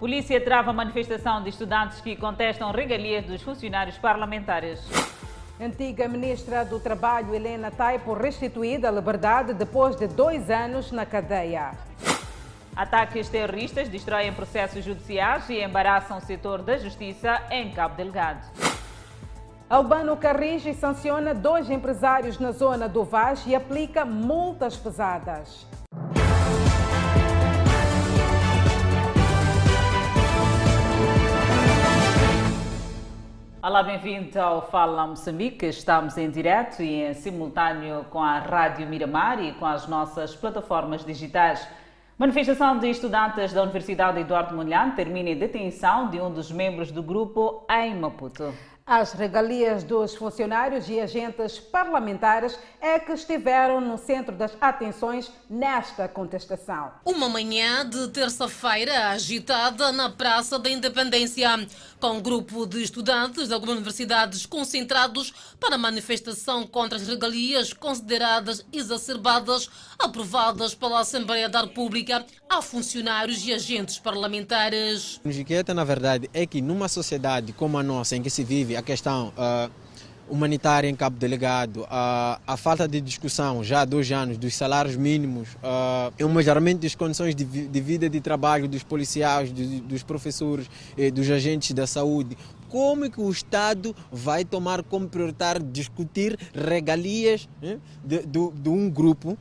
[0.00, 4.80] Polícia trava manifestação de estudantes que contestam regalias dos funcionários parlamentares.
[5.60, 11.72] Antiga ministra do Trabalho, Helena Taipo, restituída à liberdade depois de dois anos na cadeia.
[12.74, 18.46] Ataques terroristas destroem processos judiciais e embaraçam o setor da justiça em Cabo Delgado.
[19.68, 25.66] Albano Carrigi sanciona dois empresários na zona do Vaz e aplica multas pesadas.
[33.62, 35.66] Olá, bem-vindo ao Fala Moçambique.
[35.66, 41.04] Estamos em direto e em simultâneo com a Rádio Miramar e com as nossas plataformas
[41.04, 41.68] digitais.
[42.16, 47.02] Manifestação de estudantes da Universidade Eduardo Mondlane termina em detenção de um dos membros do
[47.02, 48.50] grupo em Maputo.
[48.86, 56.08] As regalias dos funcionários e agentes parlamentares é que estiveram no centro das atenções nesta
[56.08, 56.90] contestação.
[57.04, 61.48] Uma manhã de terça-feira agitada na Praça da Independência,
[62.00, 67.72] com um grupo de estudantes de algumas universidades concentrados para a manifestação contra as regalias
[67.72, 75.20] consideradas exacerbadas aprovadas pela Assembleia da República a funcionários e agentes parlamentares.
[75.24, 78.69] O que na verdade, é que numa sociedade como a nossa, em que se vive
[78.76, 79.70] a questão uh,
[80.30, 81.86] humanitária em Cabo Delegado, uh,
[82.46, 86.94] a falta de discussão já há dois anos dos salários mínimos, uh, o melhoramento das
[86.94, 91.72] condições de, de, vida e de trabalho dos policiais, de, dos professores, eh, dos agentes
[91.72, 92.36] da saúde,
[92.68, 98.68] como é que o Estado vai tomar como prioritário discutir regalias eh, de, de, de
[98.68, 99.36] um grupo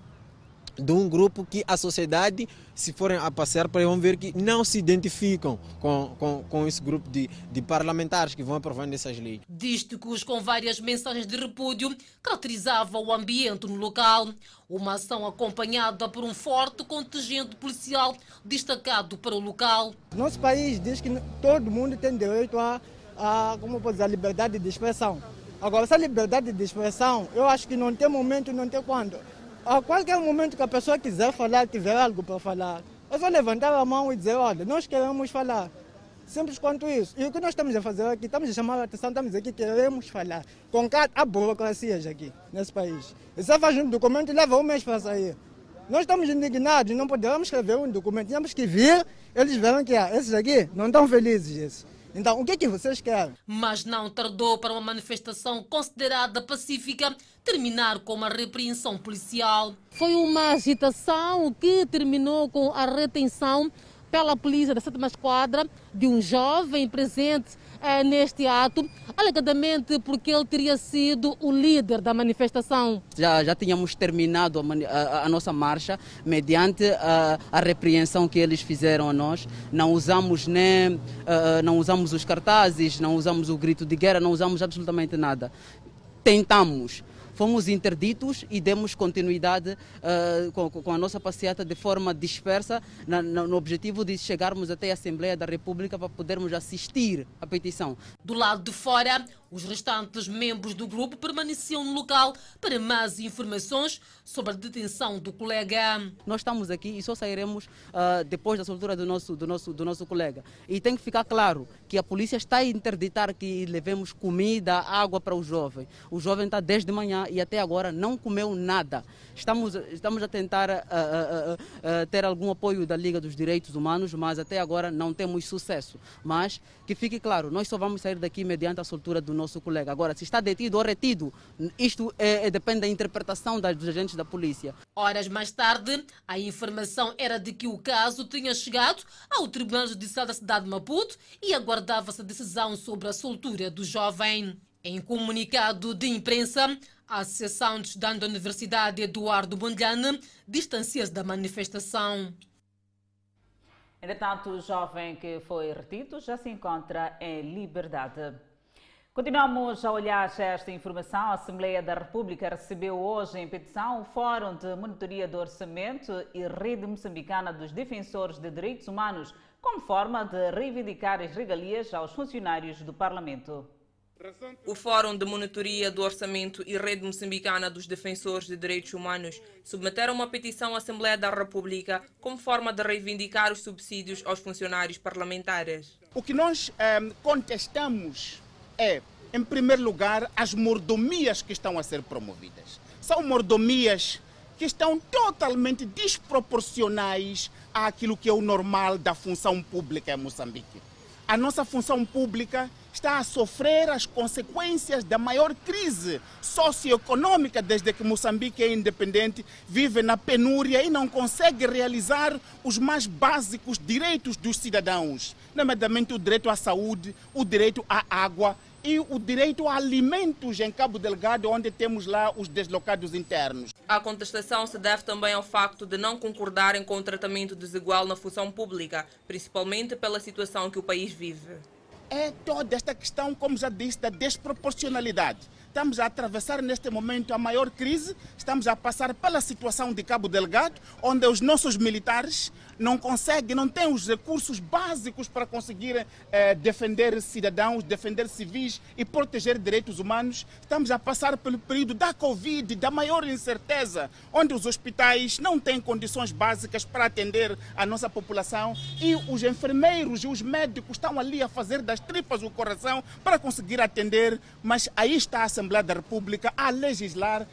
[0.80, 4.64] de um grupo que a sociedade, se forem a passear para vão ver que não
[4.64, 9.42] se identificam com, com, com esse grupo de, de parlamentares que vão aprovando essas leis.
[9.50, 14.30] Dísticos com várias mensagens de repúdio caracterizavam o ambiente no local.
[14.70, 19.94] Uma ação acompanhada por um forte contingente policial destacado para o local.
[20.16, 21.10] Nosso país diz que
[21.42, 22.80] todo mundo tem direito a,
[23.18, 25.22] a como dizer, a liberdade de expressão.
[25.62, 29.18] Agora, essa liberdade de expressão, eu acho que não tem momento, não tem quando
[29.66, 33.74] a qualquer momento que a pessoa quiser falar, tiver algo para falar, é só levantar
[33.74, 35.70] a mão e dizer, olha, nós queremos falar.
[36.26, 37.16] Simples quanto isso.
[37.18, 39.52] E o que nós estamos a fazer aqui, estamos a chamar a atenção, estamos aqui,
[39.52, 40.46] queremos falar.
[40.72, 43.16] Com há burocracias aqui, nesse país.
[43.36, 45.36] E você faz um documento e leva um mês para sair.
[45.90, 49.04] Nós estamos indignados, não podemos escrever um documento, temos que vir,
[49.34, 51.58] eles verão que ah, esses aqui não estão felizes.
[51.58, 51.86] Esses.
[52.14, 53.34] Então, o que é que vocês querem?
[53.46, 59.74] Mas não tardou para uma manifestação considerada pacífica terminar com uma repreensão policial.
[59.92, 63.72] Foi uma agitação que terminou com a retenção
[64.12, 70.46] pela polícia da sétima esquadra de um jovem presente eh, neste ato, alegadamente porque ele
[70.46, 73.02] teria sido o líder da manifestação.
[73.18, 78.62] Já, já tínhamos terminado a, a, a nossa marcha mediante a, a, repreensão que eles
[78.62, 79.48] fizeram a nós.
[79.72, 81.00] Não usamos nem, uh,
[81.64, 85.52] não usamos os cartazes, não usamos o grito de guerra, não usamos absolutamente nada.
[86.22, 87.02] Tentamos
[87.40, 93.22] fomos interditos e demos continuidade uh, com, com, a nossa passeata de forma dispersa, na,
[93.22, 97.98] no objetivo de chegarmos até a Assembleia da República para podermos assistir à petição.
[98.26, 104.02] Do lado de fora, os restantes membros do grupo permaneciam no local para mais informações
[104.24, 106.12] sobre a detenção do colega.
[106.26, 109.86] Nós estamos aqui e só sairemos uh, depois da soltura do nosso, do, nosso, do
[109.86, 110.44] nosso colega.
[110.68, 115.20] E tem que ficar claro que a polícia está a interditar que levemos comida, água
[115.20, 115.88] para o jovem.
[116.12, 119.04] O jovem está desde manhã e até agora não comeu nada.
[119.36, 124.14] Estamos, estamos a tentar uh, uh, uh, ter algum apoio da Liga dos Direitos Humanos,
[124.14, 126.00] mas até agora não temos sucesso.
[126.24, 129.92] Mas que fique claro, nós só vamos sair daqui mediante a soltura do nosso colega.
[129.92, 131.34] Agora, se está detido ou retido,
[131.78, 134.76] isto é, é, depende da interpretação dos agentes da polícia.
[134.96, 140.26] Horas mais tarde, a informação era de que o caso tinha chegado ao Tribunal Judicial
[140.26, 144.60] da cidade de Maputo e aguardava-se decisão sobre a soltura do jovem.
[144.84, 146.78] Em comunicado de imprensa,
[147.08, 152.34] a Associação de Estudantes da Universidade Eduardo Mondlane distancia-se da manifestação.
[154.02, 158.36] Entretanto, o jovem que foi retido já se encontra em liberdade.
[159.14, 161.20] Continuamos a olhar esta informação.
[161.20, 166.48] A Assembleia da República recebeu hoje em petição o Fórum de Monitoria do Orçamento e
[166.48, 172.82] Rede Moçambicana dos Defensores de Direitos Humanos, como forma de reivindicar as regalias aos funcionários
[172.82, 173.68] do Parlamento.
[174.66, 180.14] O Fórum de Monitoria do Orçamento e Rede Moçambicana dos Defensores de Direitos Humanos submeteram
[180.14, 185.98] uma petição à Assembleia da República como forma de reivindicar os subsídios aos funcionários parlamentares.
[186.14, 188.42] O que nós eh, contestamos
[188.78, 189.02] é,
[189.34, 192.80] em primeiro lugar, as mordomias que estão a ser promovidas.
[193.00, 194.22] São mordomias
[194.58, 200.82] que estão totalmente desproporcionais àquilo que é o normal da função pública em Moçambique.
[201.28, 208.04] A nossa função pública está a sofrer as consequências da maior crise socioeconômica desde que
[208.04, 214.58] Moçambique é independente, vive na penúria e não consegue realizar os mais básicos direitos dos
[214.58, 220.60] cidadãos, nomeadamente o direito à saúde, o direito à água e o direito a alimentos
[220.60, 223.72] em Cabo Delgado, onde temos lá os deslocados internos.
[223.88, 228.16] A contestação se deve também ao facto de não concordarem com o tratamento desigual na
[228.16, 231.58] função pública, principalmente pela situação que o país vive.
[232.10, 235.40] É toda esta questão, como já disse, da desproporcionalidade.
[235.68, 240.28] Estamos a atravessar neste momento a maior crise, estamos a passar pela situação de Cabo
[240.28, 246.56] Delgado, onde os nossos militares não conseguem, não têm os recursos básicos para conseguir eh,
[246.56, 250.48] defender cidadãos, defender civis e proteger direitos humanos.
[250.62, 255.82] Estamos a passar pelo período da Covid, da maior incerteza, onde os hospitais não têm
[255.82, 261.44] condições básicas para atender a nossa população e os enfermeiros e os médicos estão ali
[261.44, 265.96] a fazer das tripas o coração para conseguir atender, mas aí está a Assembleia da
[265.96, 267.46] República a legislar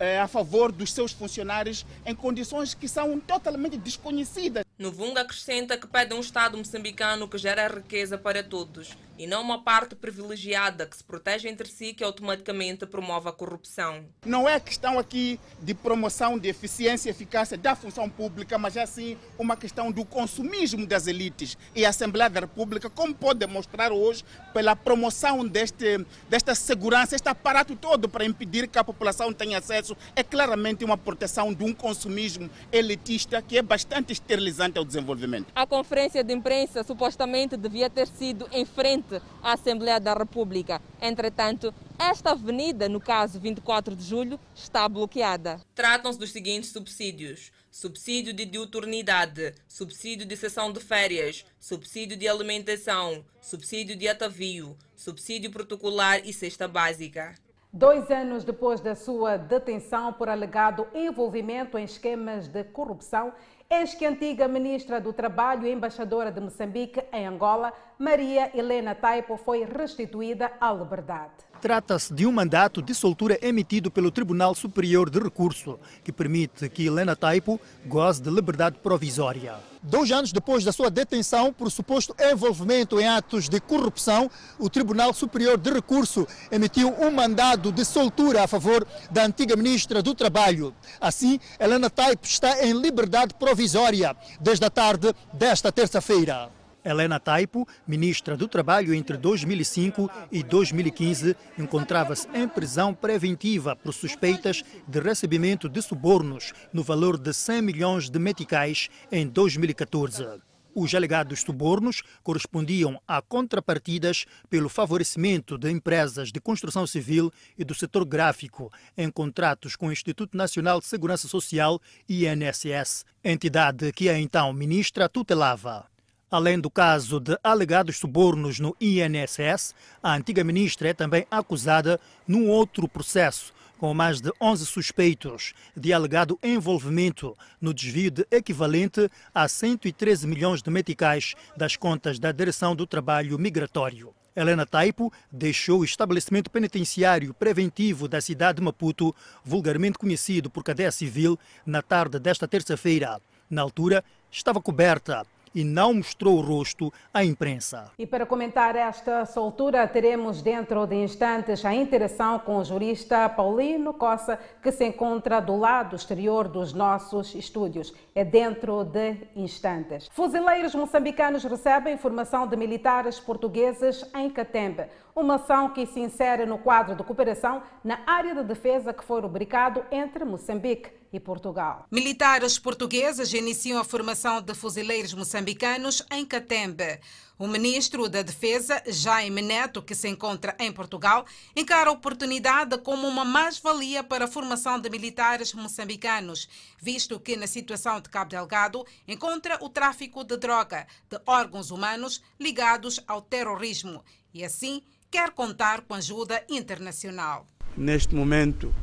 [0.00, 4.63] eh, a favor dos seus funcionários em condições que são totalmente desconhecidas.
[4.76, 9.62] Nuvunga acrescenta que pede um Estado moçambicano que gera riqueza para todos e não uma
[9.62, 14.04] parte privilegiada que se protege entre si que automaticamente promove a corrupção.
[14.24, 18.84] Não é questão aqui de promoção de eficiência e eficácia da função pública, mas é
[18.86, 21.56] sim uma questão do consumismo das elites.
[21.74, 27.28] E a Assembleia da República, como pode demonstrar hoje, pela promoção deste, desta segurança, este
[27.28, 31.72] aparato todo para impedir que a população tenha acesso, é claramente uma proteção de um
[31.72, 35.46] consumismo elitista que é bastante esterilizante ao desenvolvimento.
[35.54, 39.03] A conferência de imprensa supostamente devia ter sido em frente
[39.42, 40.80] à Assembleia da República.
[41.00, 45.60] Entretanto, esta avenida, no caso 24 de julho, está bloqueada.
[45.74, 53.24] Tratam-se dos seguintes subsídios: subsídio de diuturnidade, subsídio de sessão de férias, subsídio de alimentação,
[53.40, 57.34] subsídio de atavio, subsídio protocolar e cesta básica.
[57.76, 63.32] Dois anos depois da sua detenção por alegado envolvimento em esquemas de corrupção,
[63.76, 68.94] Eis que a antiga ministra do Trabalho e embaixadora de Moçambique em Angola, Maria Helena
[68.94, 71.53] Taipo, foi restituída à liberdade.
[71.64, 76.84] Trata-se de um mandato de soltura emitido pelo Tribunal Superior de Recurso, que permite que
[76.84, 79.54] Helena Taipo goze de liberdade provisória.
[79.82, 85.14] Dois anos depois da sua detenção por suposto envolvimento em atos de corrupção, o Tribunal
[85.14, 90.74] Superior de Recurso emitiu um mandado de soltura a favor da antiga ministra do Trabalho.
[91.00, 96.50] Assim, Helena Taipo está em liberdade provisória desde a tarde desta terça-feira.
[96.84, 104.62] Helena Taipo, ministra do Trabalho entre 2005 e 2015, encontrava-se em prisão preventiva por suspeitas
[104.86, 110.42] de recebimento de subornos no valor de 100 milhões de meticais em 2014.
[110.74, 117.74] Os alegados subornos correspondiam a contrapartidas pelo favorecimento de empresas de construção civil e do
[117.74, 124.18] setor gráfico em contratos com o Instituto Nacional de Segurança Social, INSS, entidade que a
[124.18, 125.93] então ministra tutelava.
[126.34, 129.72] Além do caso de alegados subornos no INSS,
[130.02, 135.92] a antiga ministra é também acusada num outro processo, com mais de 11 suspeitos de
[135.92, 142.74] alegado envolvimento no desvio de equivalente a 113 milhões de meticais das contas da Direção
[142.74, 144.12] do Trabalho Migratório.
[144.34, 150.90] Helena Taipo deixou o estabelecimento penitenciário preventivo da cidade de Maputo, vulgarmente conhecido por cadeia
[150.90, 153.20] civil, na tarde desta terça-feira.
[153.48, 157.90] Na altura, estava coberta e não mostrou o rosto à imprensa.
[157.98, 163.94] E para comentar esta soltura, teremos dentro de instantes a interação com o jurista Paulino
[163.94, 167.94] Coça, que se encontra do lado exterior dos nossos estúdios.
[168.14, 170.08] É dentro de instantes.
[170.12, 176.58] Fuzileiros moçambicanos recebem informação de militares portugueses em Catembe uma ação que se insere no
[176.58, 181.86] quadro de cooperação na área de defesa que foi rubricado entre Moçambique e Portugal.
[181.90, 186.98] Militares portugueses iniciam a formação de fuzileiros moçambicanos em Catembe.
[187.38, 193.06] O ministro da Defesa, Jaime Neto, que se encontra em Portugal, encara a oportunidade como
[193.06, 196.48] uma mais-valia para a formação de militares moçambicanos,
[196.80, 202.20] visto que na situação de Cabo Delgado encontra o tráfico de droga, de órgãos humanos
[202.38, 204.82] ligados ao terrorismo e assim
[205.14, 207.46] quer contar com ajuda internacional.
[207.76, 208.74] Neste momento,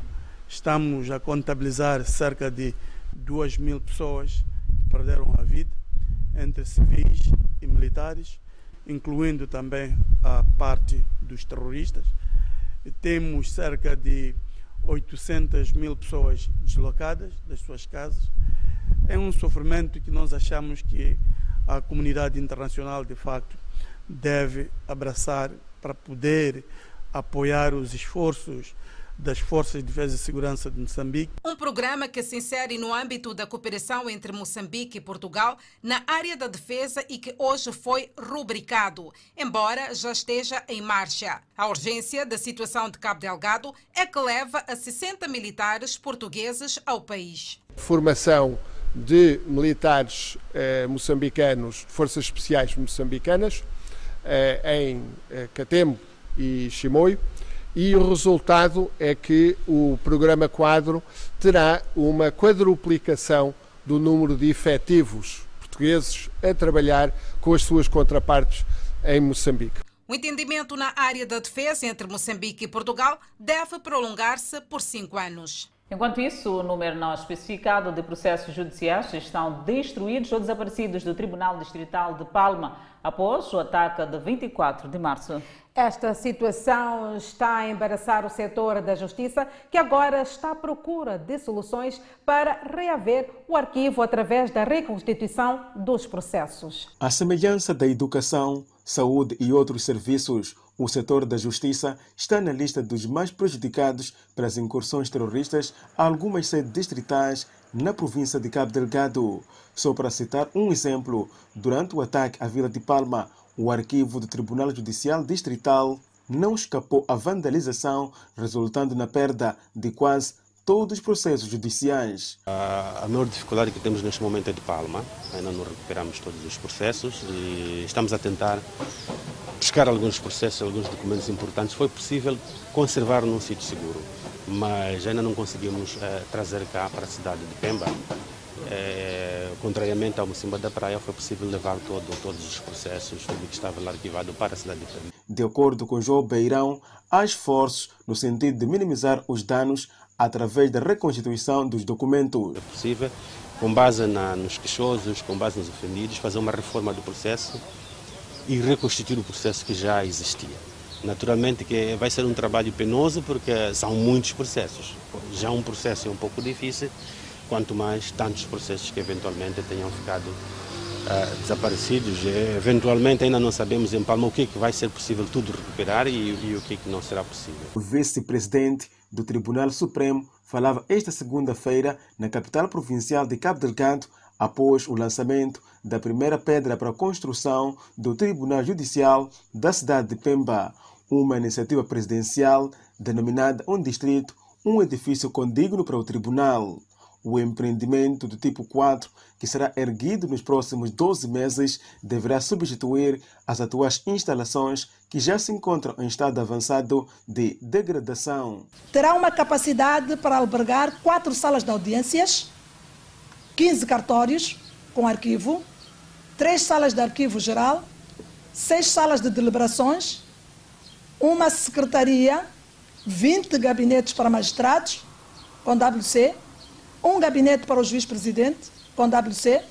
[0.47, 2.73] estamos a contabilizar cerca de
[3.11, 5.75] 2 mil pessoas que perderam a vida,
[6.37, 7.19] entre civis
[7.61, 8.39] e militares,
[8.87, 12.05] incluindo também a parte dos terroristas.
[13.01, 14.33] Temos cerca de
[14.83, 18.31] 800 mil pessoas deslocadas das suas casas.
[19.09, 21.19] é um sofrimento que nós achamos que
[21.67, 23.57] a comunidade internacional, de facto,
[24.07, 26.63] deve abraçar para poder
[27.13, 28.75] apoiar os esforços
[29.17, 31.31] das Forças de Defesa e Segurança de Moçambique.
[31.45, 36.35] Um programa que se insere no âmbito da cooperação entre Moçambique e Portugal na área
[36.35, 41.39] da defesa e que hoje foi rubricado, embora já esteja em marcha.
[41.55, 47.01] A urgência da situação de Cabo Delgado é que leva a 60 militares portugueses ao
[47.01, 47.61] país.
[47.75, 48.57] Formação
[48.93, 53.63] de militares eh, moçambicanos, forças especiais moçambicanas,
[54.63, 55.99] em eh, Catembo
[56.37, 57.19] e Chimoio,
[57.75, 61.01] e o resultado é que o programa quadro
[61.39, 63.53] terá uma quadruplicação
[63.85, 68.65] do número de efetivos portugueses a trabalhar com as suas contrapartes
[69.03, 69.79] em Moçambique.
[70.07, 75.71] O entendimento na área da defesa entre Moçambique e Portugal deve prolongar-se por cinco anos.
[75.91, 81.57] Enquanto isso, o número não especificado de processos judiciais estão destruídos ou desaparecidos do Tribunal
[81.57, 85.41] Distrital de Palma após o ataque de 24 de março.
[85.75, 91.37] Esta situação está a embaraçar o setor da justiça, que agora está à procura de
[91.39, 96.95] soluções para reaver o arquivo através da reconstituição dos processos.
[97.01, 102.81] A semelhança da educação, saúde e outros serviços, o setor da justiça está na lista
[102.81, 109.43] dos mais prejudicados pelas incursões terroristas algumas sedes distritais na província de Cabo Delgado.
[109.75, 114.25] Só para citar um exemplo, durante o ataque à Vila de Palma, o arquivo do
[114.25, 120.33] Tribunal Judicial Distrital não escapou à vandalização, resultando na perda de quase
[120.65, 122.37] todos os processos judiciais.
[122.45, 125.03] A, maior dificuldade que temos neste momento é de Palma.
[125.33, 128.59] Ainda não recuperamos todos os processos e estamos a tentar
[129.59, 131.73] buscar alguns processos, alguns documentos importantes.
[131.73, 132.37] Foi possível
[132.73, 134.01] conservar num sítio seguro,
[134.47, 137.85] mas ainda não conseguimos eh, trazer cá para a cidade de Pemba.
[138.69, 143.53] É, contrariamente ao Mocimba da Praia, foi possível levar todo, todos os processos, tudo que
[143.53, 145.13] estava lá arquivado para a cidade de Pemba.
[145.27, 149.89] De acordo com João Beirão, há esforços no sentido de minimizar os danos
[150.25, 152.55] através da reconstituição dos documentos.
[152.55, 153.09] É possível,
[153.59, 157.59] com base na, nos queixosos, com base nos ofendidos, fazer uma reforma do processo
[158.47, 160.71] e reconstituir o processo que já existia.
[161.03, 164.95] Naturalmente que vai ser um trabalho penoso porque são muitos processos.
[165.33, 166.89] Já um processo é um pouco difícil,
[167.49, 172.19] quanto mais tantos processos que eventualmente tenham ficado uh, desaparecidos.
[172.55, 176.07] Eventualmente ainda não sabemos em Palma o que, é que vai ser possível tudo recuperar
[176.07, 177.61] e, e o que, é que não será possível.
[177.73, 184.07] O vice-presidente do Tribunal Supremo falava esta segunda-feira na capital provincial de Cabo Delgado
[184.39, 190.15] após o lançamento da primeira pedra para a construção do Tribunal Judicial da cidade de
[190.15, 190.73] Pemba,
[191.09, 194.33] uma iniciativa presidencial denominada Um Distrito,
[194.65, 196.79] um edifício condigno para o tribunal.
[197.23, 203.61] O empreendimento do tipo 4, que será erguido nos próximos 12 meses, deverá substituir as
[203.61, 208.65] atuais instalações que já se encontram em estado avançado de degradação.
[208.93, 212.49] Terá uma capacidade para albergar quatro salas de audiências,
[213.57, 214.57] 15 cartórios
[214.93, 215.61] com arquivo,
[216.37, 217.83] 3 salas de arquivo geral,
[218.53, 220.23] 6 salas de deliberações,
[221.19, 222.45] uma secretaria,
[223.05, 225.03] 20 gabinetes para magistrados
[225.65, 226.33] com WC,
[227.03, 229.61] um gabinete para o juiz-presidente, com WC,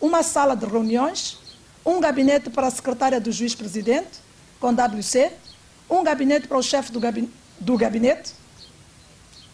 [0.00, 1.38] uma sala de reuniões,
[1.84, 4.25] um gabinete para a secretária do juiz-presidente,
[4.60, 5.32] com WC,
[5.88, 8.34] um gabinete para o chefe do, gabi do gabinete,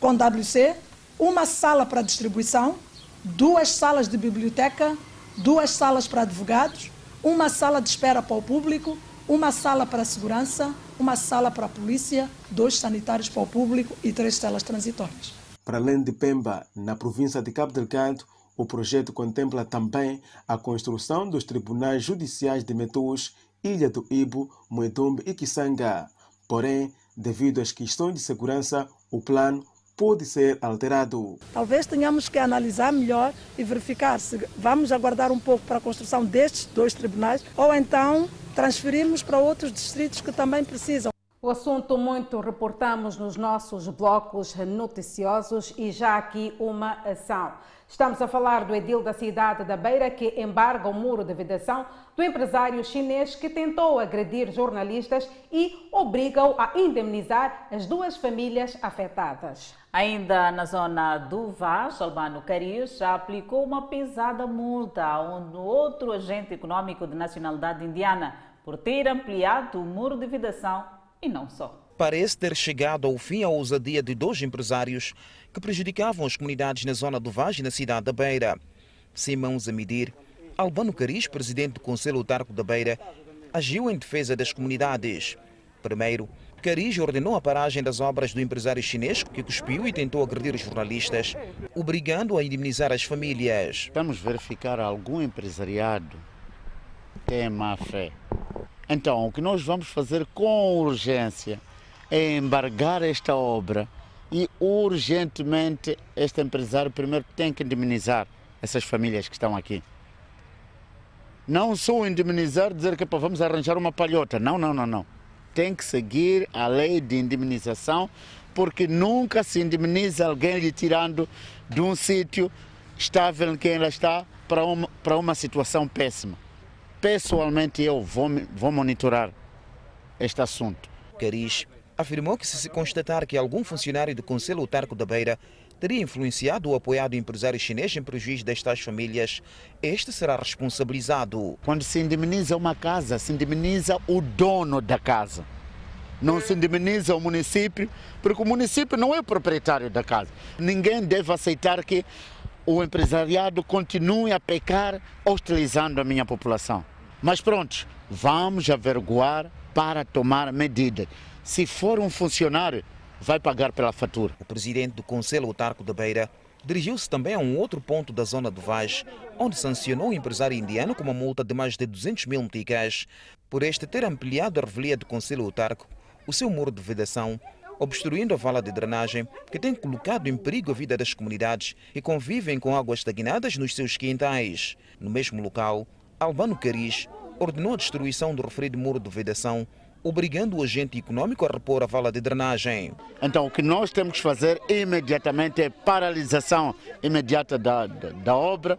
[0.01, 0.75] com WC,
[1.19, 2.77] uma sala para distribuição,
[3.23, 4.97] duas salas de biblioteca,
[5.37, 6.91] duas salas para advogados,
[7.23, 11.67] uma sala de espera para o público, uma sala para a segurança, uma sala para
[11.67, 15.33] a polícia, dois sanitários para o público e três celas transitórias.
[15.65, 18.25] Para além de Pemba, na província de Cabo Delgado,
[18.57, 25.23] o projeto contempla também a construção dos tribunais judiciais de Metus, Ilha do Ibo, Moedombe
[25.25, 26.09] e Kisanga.
[26.49, 29.65] Porém, devido às questões de segurança, o plano
[29.97, 31.39] pode ser alterado.
[31.53, 36.25] Talvez tenhamos que analisar melhor e verificar se vamos aguardar um pouco para a construção
[36.25, 41.12] destes dois tribunais ou então transferirmos para outros distritos que também precisam.
[41.45, 47.55] O assunto muito reportamos nos nossos blocos noticiosos e já aqui uma ação.
[47.89, 51.85] Estamos a falar do edil da cidade da Beira que embarga o muro de vedação
[52.15, 59.75] do empresário chinês que tentou agredir jornalistas e obriga-o a indemnizar as duas famílias afetadas.
[59.93, 66.13] Ainda na zona do Vaz, Albano Cariz já aplicou uma pesada multa a um outro
[66.13, 71.79] agente econômico de nacionalidade indiana por ter ampliado o muro de vedação e não só.
[71.97, 75.15] Parece ter chegado ao fim a ousadia de dois empresários
[75.53, 78.59] que prejudicavam as comunidades na zona do Vaz e na cidade da Beira.
[79.15, 80.13] Sem mãos a medir,
[80.57, 82.99] Albano Caris, presidente do Conselho Autarco da Beira,
[83.53, 85.37] agiu em defesa das comunidades.
[85.83, 86.29] Primeiro,
[86.63, 90.61] Caris ordenou a paragem das obras do empresário chinês que cuspiu e tentou agredir os
[90.61, 91.37] jornalistas,
[91.75, 93.91] obrigando a indemnizar as famílias.
[93.93, 96.17] Vamos verificar algum empresariado
[97.27, 98.13] que é má fé.
[98.93, 101.59] Então, o que nós vamos fazer com urgência
[102.11, 103.89] é embargar esta obra
[104.31, 108.27] e urgentemente este empresário primeiro tem que indemnizar
[108.61, 109.83] essas famílias que estão aqui.
[111.49, 114.39] Não só indemnizar, dizer que vamos arranjar uma palhota.
[114.39, 115.07] Não, não, não, não.
[115.55, 118.11] Tem que seguir a lei de indemnização,
[118.53, 121.27] porque nunca se indemniza alguém lhe tirando
[121.71, 122.53] de um sítio
[122.99, 126.42] estável em que ela está para uma, para uma situação péssima.
[127.03, 129.33] Pessoalmente, eu vou, vou monitorar
[130.21, 130.89] este assunto.
[131.19, 131.67] Caris
[131.99, 135.37] afirmou que se se constatar que algum funcionário do Conselho Autarco da Beira
[135.81, 139.43] teria influenciado ou apoiado o empresário chinês em prejuízo destas famílias,
[139.83, 141.59] este será responsabilizado.
[141.65, 145.45] Quando se indemniza uma casa, se indemniza o dono da casa.
[146.23, 147.91] Não se indemniza o município,
[148.23, 150.31] porque o município não é o proprietário da casa.
[150.57, 152.05] Ninguém deve aceitar que
[152.65, 156.92] o empresariado continue a pecar hostilizando a minha população.
[157.23, 161.07] Mas pronto, vamos averiguar para tomar medidas.
[161.45, 162.85] Se for um funcionário,
[163.21, 164.35] vai pagar pela fatura.
[164.41, 166.29] O presidente do Conselho Autarco da Beira
[166.65, 169.05] dirigiu-se também a um outro ponto da zona do Vaz,
[169.39, 173.07] onde sancionou o empresário indiano com uma multa de mais de 200 mil meticais
[173.49, 175.89] por este ter ampliado a revelia do Conselho Autarco,
[176.27, 177.41] o seu muro de vedação,
[177.79, 182.03] obstruindo a vala de drenagem que tem colocado em perigo a vida das comunidades e
[182.03, 184.77] convivem com águas estagnadas nos seus quintais.
[185.01, 185.87] No mesmo local,
[186.23, 189.67] Albano Caris ordenou a destruição do referido muro de vedação
[190.05, 192.93] obrigando o agente econômico a repor a vala de drenagem.
[193.21, 198.79] Então, o que nós temos que fazer imediatamente é paralisação imediata da, da, da obra,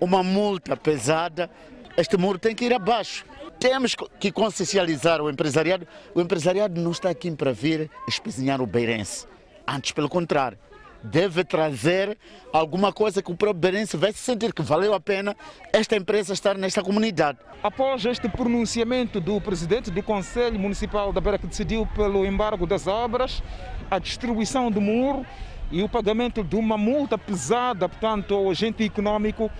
[0.00, 1.50] uma multa pesada.
[1.96, 3.24] Este muro tem que ir abaixo.
[3.58, 5.86] Temos que consciencializar o empresariado.
[6.14, 9.26] O empresariado não está aqui para vir espezinhar o beirense.
[9.66, 10.58] Antes, pelo contrário
[11.02, 12.16] deve trazer
[12.52, 15.36] alguma coisa que o próprio Berense vai se sentir que valeu a pena
[15.72, 17.38] esta empresa estar nesta comunidade.
[17.62, 22.86] Após este pronunciamento do presidente do Conselho Municipal da Beira, que decidiu pelo embargo das
[22.86, 23.42] obras,
[23.90, 25.24] a distribuição do muro
[25.70, 29.50] e o pagamento de uma multa pesada, portanto, ao agente econômico,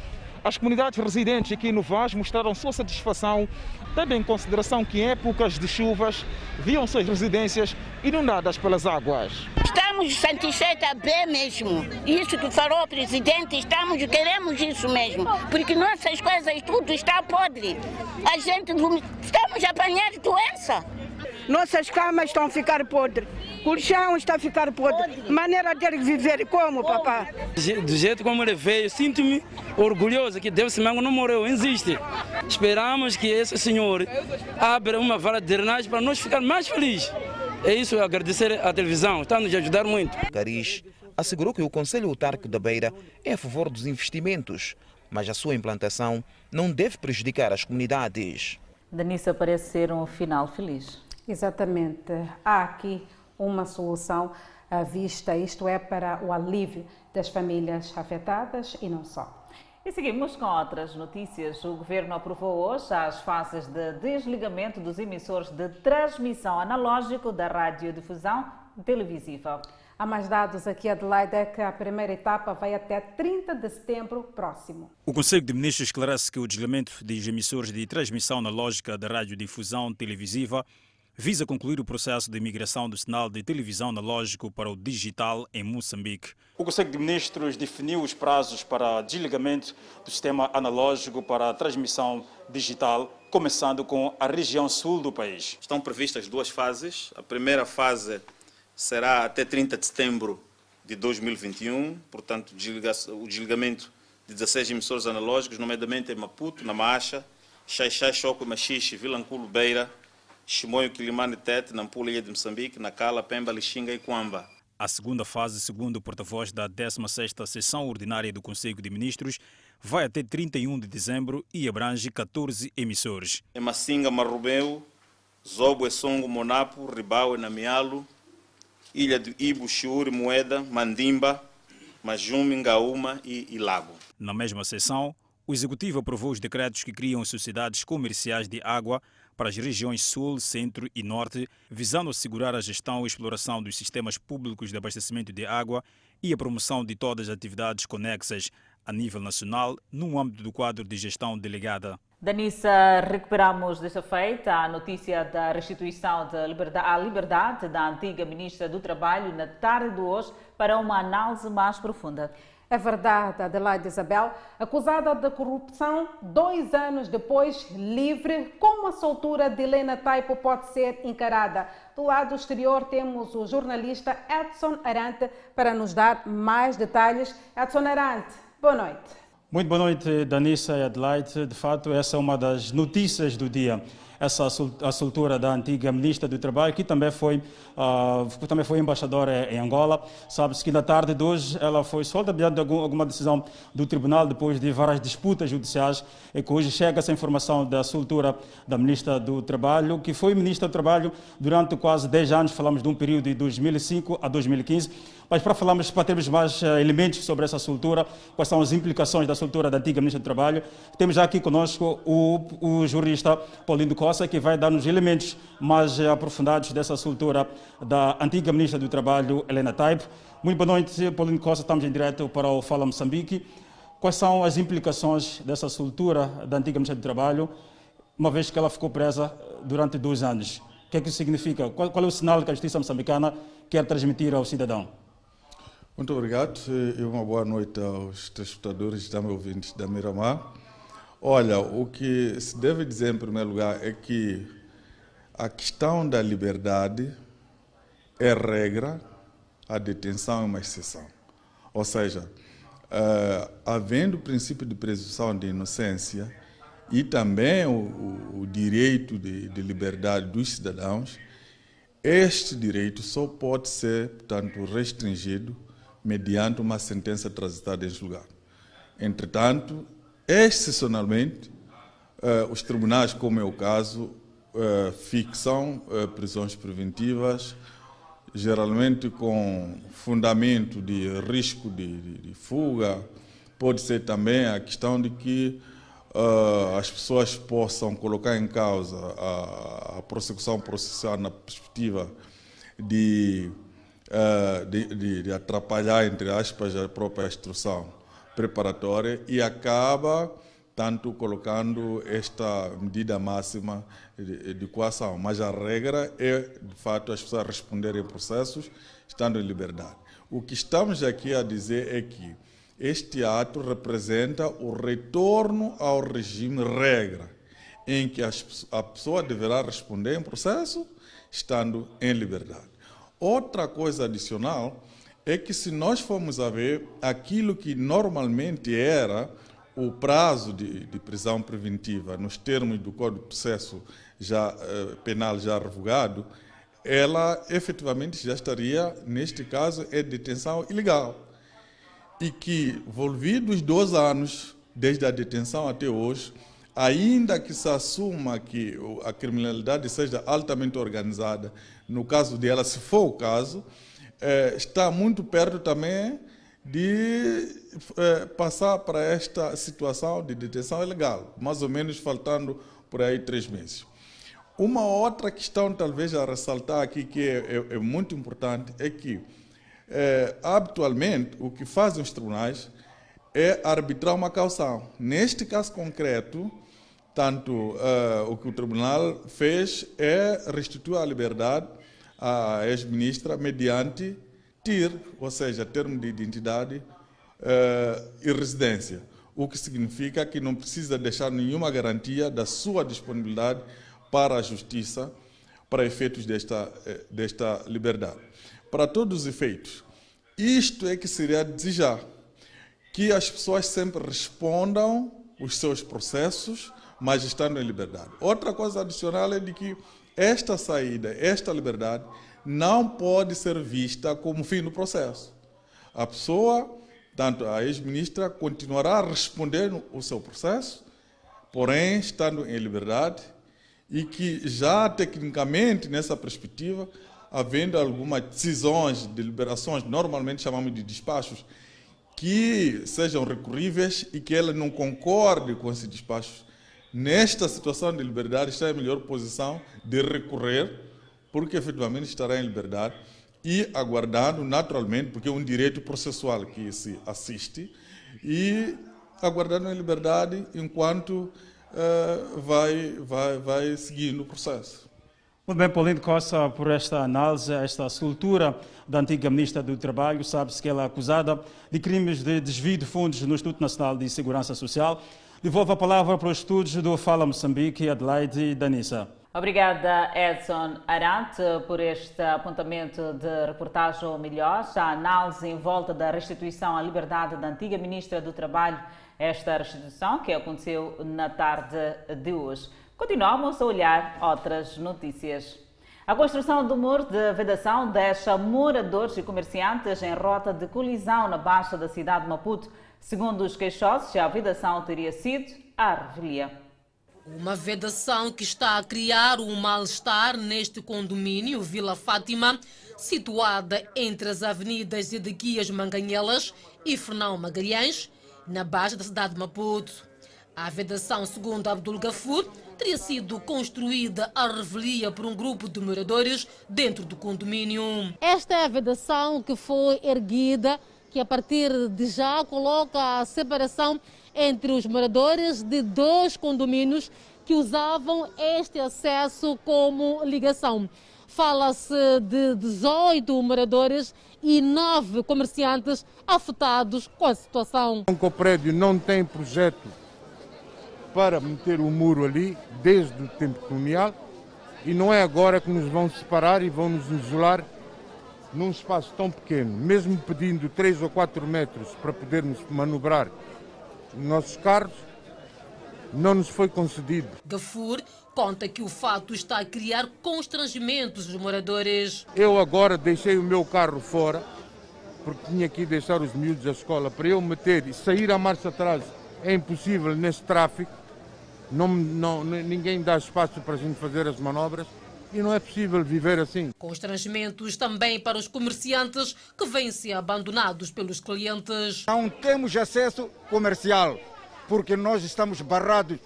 [0.44, 3.48] as comunidades residentes aqui no Vaz mostraram sua satisfação,
[3.94, 6.24] tendo em consideração que em épocas de chuvas
[6.58, 9.46] viam suas residências inundadas pelas águas.
[9.64, 11.84] Estamos satisfeitos bem mesmo.
[12.06, 15.24] Isso que falou o presidente, estamos, queremos isso mesmo.
[15.50, 17.76] Porque nossas coisas tudo está podre.
[18.24, 20.84] A gente estamos apanhando doença.
[21.48, 23.28] Nossas camas estão a ficar podres.
[23.64, 25.30] Colchão está a ficar podre.
[25.30, 27.28] Maneira de viver como, papá?
[27.84, 29.42] Do jeito como ele veio, sinto-me
[29.76, 31.98] orgulhoso que Deus Semango não morreu, existe.
[32.48, 34.06] Esperamos que esse senhor
[34.58, 37.12] abra uma vala de drenagem para nós ficar mais felizes.
[37.64, 40.16] É isso, agradecer à televisão, está nos ajudar muito.
[40.32, 40.82] Caris
[41.16, 42.92] assegurou que o Conselho Autárquico da Beira
[43.24, 44.74] é a favor dos investimentos,
[45.10, 48.58] mas a sua implantação não deve prejudicar as comunidades.
[48.90, 51.00] Danissa parece ser um final feliz.
[51.26, 52.12] Exatamente.
[52.44, 53.06] Há aqui
[53.38, 54.32] uma solução
[54.70, 59.42] à vista, isto é, para o alívio das famílias afetadas e não só.
[59.84, 61.64] E seguimos com outras notícias.
[61.64, 68.44] O governo aprovou hoje as fases de desligamento dos emissores de transmissão analógico da radiodifusão
[68.86, 69.60] televisiva.
[69.98, 74.22] Há mais dados aqui, Adelaide, é que a primeira etapa vai até 30 de setembro
[74.22, 74.90] próximo.
[75.04, 79.92] O Conselho de Ministros esclarece que o desligamento dos emissores de transmissão analógica da radiodifusão
[79.92, 80.64] televisiva
[81.16, 85.62] visa concluir o processo de migração do sinal de televisão analógico para o digital em
[85.62, 86.30] Moçambique.
[86.56, 92.26] O Conselho de Ministros definiu os prazos para desligamento do sistema analógico para a transmissão
[92.48, 95.58] digital, começando com a região sul do país.
[95.60, 97.12] Estão previstas duas fases.
[97.14, 98.20] A primeira fase
[98.74, 100.42] será até 30 de setembro
[100.84, 103.92] de 2021, portanto, o desligamento
[104.26, 107.24] de 16 emissores analógicos, nomeadamente em Maputo, na Macha,
[107.66, 109.90] Xaixai, Choco, Machixe, Vilanculo, Beira,
[110.46, 114.48] Chimoio, Quilimane, Tete, Nampula, Ilha de Moçambique, Nacala, Pemba, Lixinga e Coamba.
[114.78, 119.38] A segunda fase, segundo o porta-voz da 16ª Sessão Ordinária do Conselho de Ministros,
[119.80, 123.42] vai até 31 de dezembro e abrange 14 emissores.
[123.54, 124.84] Em Massinga, Marrubeu,
[125.46, 128.06] Zobo, Essongo, Monapo, Ribau, Namialo,
[128.94, 131.42] Ilha de Ibo, Chiuri, Moeda, Mandimba,
[132.02, 133.94] Majume, Ngaúma e, e Lago.
[134.18, 135.14] Na mesma sessão,
[135.46, 139.02] o Executivo aprovou os decretos que criam sociedades comerciais de água
[139.42, 144.16] para as regiões Sul, Centro e Norte, visando assegurar a gestão e exploração dos sistemas
[144.16, 145.82] públicos de abastecimento de água
[146.22, 148.52] e a promoção de todas as atividades conexas
[148.86, 151.98] a nível nacional no âmbito do quadro de gestão delegada.
[152.20, 158.68] Danissa, recuperamos desta feita a notícia da restituição de liberdade, à liberdade da antiga Ministra
[158.68, 162.32] do Trabalho na tarde de hoje para uma análise mais profunda.
[162.72, 169.62] É verdade, Adelaide Isabel, acusada de corrupção, dois anos depois, livre, como a soltura de
[169.62, 171.68] Helena Taipo pode ser encarada?
[171.94, 177.38] Do lado exterior temos o jornalista Edson Arante para nos dar mais detalhes.
[177.54, 179.00] Edson Arante, boa noite.
[179.50, 181.44] Muito boa noite, Danissa e Adelaide.
[181.44, 183.82] De fato, essa é uma das notícias do dia.
[184.18, 187.42] Essa soltura da antiga ministra do Trabalho, que também foi,
[187.76, 190.02] uh, também foi embaixadora em Angola.
[190.28, 194.26] Sabe-se que na tarde de hoje ela foi solta diante de alguma decisão do tribunal,
[194.26, 196.04] depois de várias disputas judiciais,
[196.34, 200.68] e que hoje chega essa informação da soltura da ministra do Trabalho, que foi ministra
[200.68, 204.90] do Trabalho durante quase 10 anos, falamos de um período de 2005 a 2015
[205.32, 208.06] mas para falarmos, para termos mais uh, elementos sobre essa soltura,
[208.36, 210.62] quais são as implicações da soltura da antiga Ministra do Trabalho,
[210.98, 213.34] temos já aqui conosco o, o jurista
[213.66, 217.48] Paulinho Costa, que vai dar-nos elementos mais uh, aprofundados dessa soltura
[217.80, 220.04] da antiga Ministra do Trabalho, Helena Taibo.
[220.42, 223.46] Muito boa noite, Paulinho Costa, estamos em direto para o Fala Moçambique.
[224.00, 227.48] Quais são as implicações dessa soltura da antiga Ministra do Trabalho,
[228.18, 229.32] uma vez que ela ficou presa
[229.64, 230.58] durante dois anos?
[230.86, 231.70] O que é que isso significa?
[231.70, 233.34] Qual, qual é o sinal que a justiça moçambicana
[233.70, 234.88] quer transmitir ao cidadão?
[235.96, 236.58] Muito obrigado
[236.98, 240.52] e uma boa noite aos telespectadores e ouvintes da Miramar.
[241.20, 244.44] Olha, o que se deve dizer em primeiro lugar é que
[245.34, 247.12] a questão da liberdade
[248.22, 249.00] é regra,
[249.68, 251.04] a detenção é uma exceção.
[251.74, 256.32] Ou seja, uh, havendo o princípio de presunção de inocência
[256.90, 261.18] e também o, o, o direito de, de liberdade dos cidadãos,
[262.04, 265.56] este direito só pode ser, portanto, restringido
[266.04, 268.26] mediante uma sentença transitada em julgado.
[269.00, 269.84] Entretanto,
[270.26, 271.50] excepcionalmente,
[272.20, 274.10] eh, os tribunais, como é o caso,
[274.52, 275.80] eh, fixam
[276.16, 277.54] prisões preventivas,
[278.34, 283.02] geralmente com fundamento de risco de, de, de fuga.
[283.58, 285.60] Pode ser também a questão de que
[286.14, 292.10] uh, as pessoas possam colocar em causa a, a prossecução processual na perspectiva
[292.78, 293.50] de
[294.12, 297.86] uh, de, de, atrapalhar, entre aspas, a própria instrução
[298.36, 300.30] preparatória e acaba,
[300.74, 303.84] tanto, colocando esta medida máxima
[304.18, 305.18] de, coação.
[305.18, 308.70] Mas a regra é, de fato, as pessoas responderem processos
[309.06, 309.96] estando em liberdade.
[310.30, 312.34] O que estamos aqui a dizer é que
[312.80, 317.30] este ato representa o retorno ao regime regra,
[317.86, 320.86] em que a pessoa deverá responder em processo
[321.30, 322.70] estando em liberdade.
[323.20, 324.84] Outra coisa adicional
[325.24, 329.30] é que se nós formos a ver aquilo que normalmente era
[329.74, 333.82] o prazo de, de prisão preventiva nos termos do Código de Processo
[334.20, 336.26] já, eh, Penal já revogado,
[336.84, 341.28] ela efetivamente já estaria, neste caso, é detenção ilegal.
[342.20, 346.32] E que, envolvidos dois anos, desde a detenção até hoje,
[346.74, 351.52] ainda que se assuma que a criminalidade seja altamente organizada,
[351.88, 353.64] no caso dela, se for o caso,
[354.20, 356.18] é, está muito perto também
[356.64, 357.60] de
[357.96, 363.46] é, passar para esta situação de detenção ilegal, mais ou menos faltando por aí três
[363.48, 363.84] meses.
[364.56, 367.38] Uma outra questão, talvez, a ressaltar aqui, que é,
[367.70, 369.20] é, é muito importante, é que,
[369.88, 372.70] é, habitualmente, o que fazem os tribunais
[373.34, 374.88] é arbitrar uma caução.
[375.00, 376.50] Neste caso concreto,
[377.14, 377.76] tanto
[378.28, 381.66] o que o tribunal fez é restituir a liberdade
[382.18, 384.16] à ex-ministra mediante
[384.64, 389.02] TIR, ou seja, termo de identidade uh, e residência,
[389.34, 393.60] o que significa que não precisa deixar nenhuma garantia da sua disponibilidade
[394.10, 395.12] para a justiça
[395.70, 398.18] para efeitos desta, eh, desta liberdade.
[398.70, 399.82] Para todos os efeitos,
[400.36, 401.98] isto é que seria desejar
[402.92, 406.70] que as pessoas sempre respondam os seus processos
[407.02, 408.10] mas estando em liberdade.
[408.20, 409.76] Outra coisa adicional é de que
[410.16, 412.04] esta saída, esta liberdade,
[412.44, 415.32] não pode ser vista como fim do processo.
[415.94, 416.78] A pessoa,
[417.14, 420.84] tanto a ex-ministra, continuará a responder o seu processo,
[421.52, 423.22] porém estando em liberdade,
[423.90, 426.88] e que já tecnicamente, nessa perspectiva,
[427.30, 431.44] havendo algumas decisões de liberações, normalmente chamamos de despachos,
[432.16, 436.44] que sejam recorríveis e que ela não concorde com esses despachos,
[436.92, 440.91] nesta situação de liberdade, está em melhor posição de recorrer,
[441.32, 442.94] porque efetivamente estará em liberdade
[443.44, 447.72] e aguardando naturalmente, porque é um direito processual que se assiste,
[448.22, 448.76] e
[449.20, 451.32] aguardando em liberdade enquanto
[451.72, 454.90] uh, vai, vai, vai seguindo o processo.
[455.44, 460.22] Muito bem, Paulinho Costa, por esta análise, esta soltura da antiga Ministra do Trabalho.
[460.22, 464.08] Sabe-se que ela é acusada de crimes de desvio de fundos no Instituto Nacional de
[464.08, 465.02] Segurança Social.
[465.42, 469.08] Devolvo a palavra para os estudos do Fala Moçambique, Adelaide e Danissa.
[469.34, 474.62] Obrigada, Edson Arante, por este apontamento de reportagem melhor.
[474.76, 478.78] A análise em volta da restituição à liberdade da antiga Ministra do Trabalho,
[479.18, 481.78] esta restituição que aconteceu na tarde
[482.14, 482.68] de hoje.
[482.94, 485.58] Continuamos a olhar outras notícias.
[486.06, 491.38] A construção do muro de vedação deixa moradores e comerciantes em rota de colisão na
[491.38, 492.70] baixa da cidade de Maputo.
[493.00, 496.61] Segundo os queixosos, a vedação teria sido a revelia.
[497.24, 502.58] Uma vedação que está a criar um mal-estar neste condomínio Vila Fátima,
[502.96, 506.52] situada entre as avenidas Edequias Manganhelas
[506.84, 508.10] e Fernão Magalhães,
[508.44, 509.92] na baixa da cidade de Maputo.
[510.56, 512.44] A vedação, segundo Abdul Gafur,
[512.76, 518.12] teria sido construída à revelia por um grupo de moradores dentro do condomínio.
[518.20, 524.00] Esta é a vedação que foi erguida, que a partir de já coloca a separação
[524.34, 527.10] entre os moradores de dois condomínios
[527.44, 530.88] que usavam este acesso como ligação.
[531.26, 538.04] Fala-se de 18 moradores e nove comerciantes afetados com a situação.
[538.08, 539.88] O prédio não tem projeto
[541.14, 544.14] para meter o muro ali desde o tempo colonial
[544.84, 547.64] e não é agora que nos vão separar e vão nos isolar
[548.52, 553.28] num espaço tão pequeno, mesmo pedindo 3 ou 4 metros para podermos manobrar
[554.14, 554.92] nossos carros,
[556.12, 557.28] não nos foi concedido.
[557.44, 558.00] Gafur
[558.34, 562.26] conta que o fato está a criar constrangimentos dos moradores.
[562.34, 564.42] Eu agora deixei o meu carro fora,
[565.24, 568.68] porque tinha que deixar os miúdos da escola, para eu meter e sair a marcha
[568.68, 569.02] atrás
[569.44, 571.02] é impossível nesse tráfico
[571.72, 574.86] não, não, ninguém dá espaço para a gente fazer as manobras
[575.32, 576.70] e não é possível viver assim.
[576.78, 582.04] Constrangimentos também para os comerciantes que vêm se abandonados pelos clientes.
[582.06, 584.18] Não temos acesso comercial
[584.68, 586.18] porque nós estamos barrados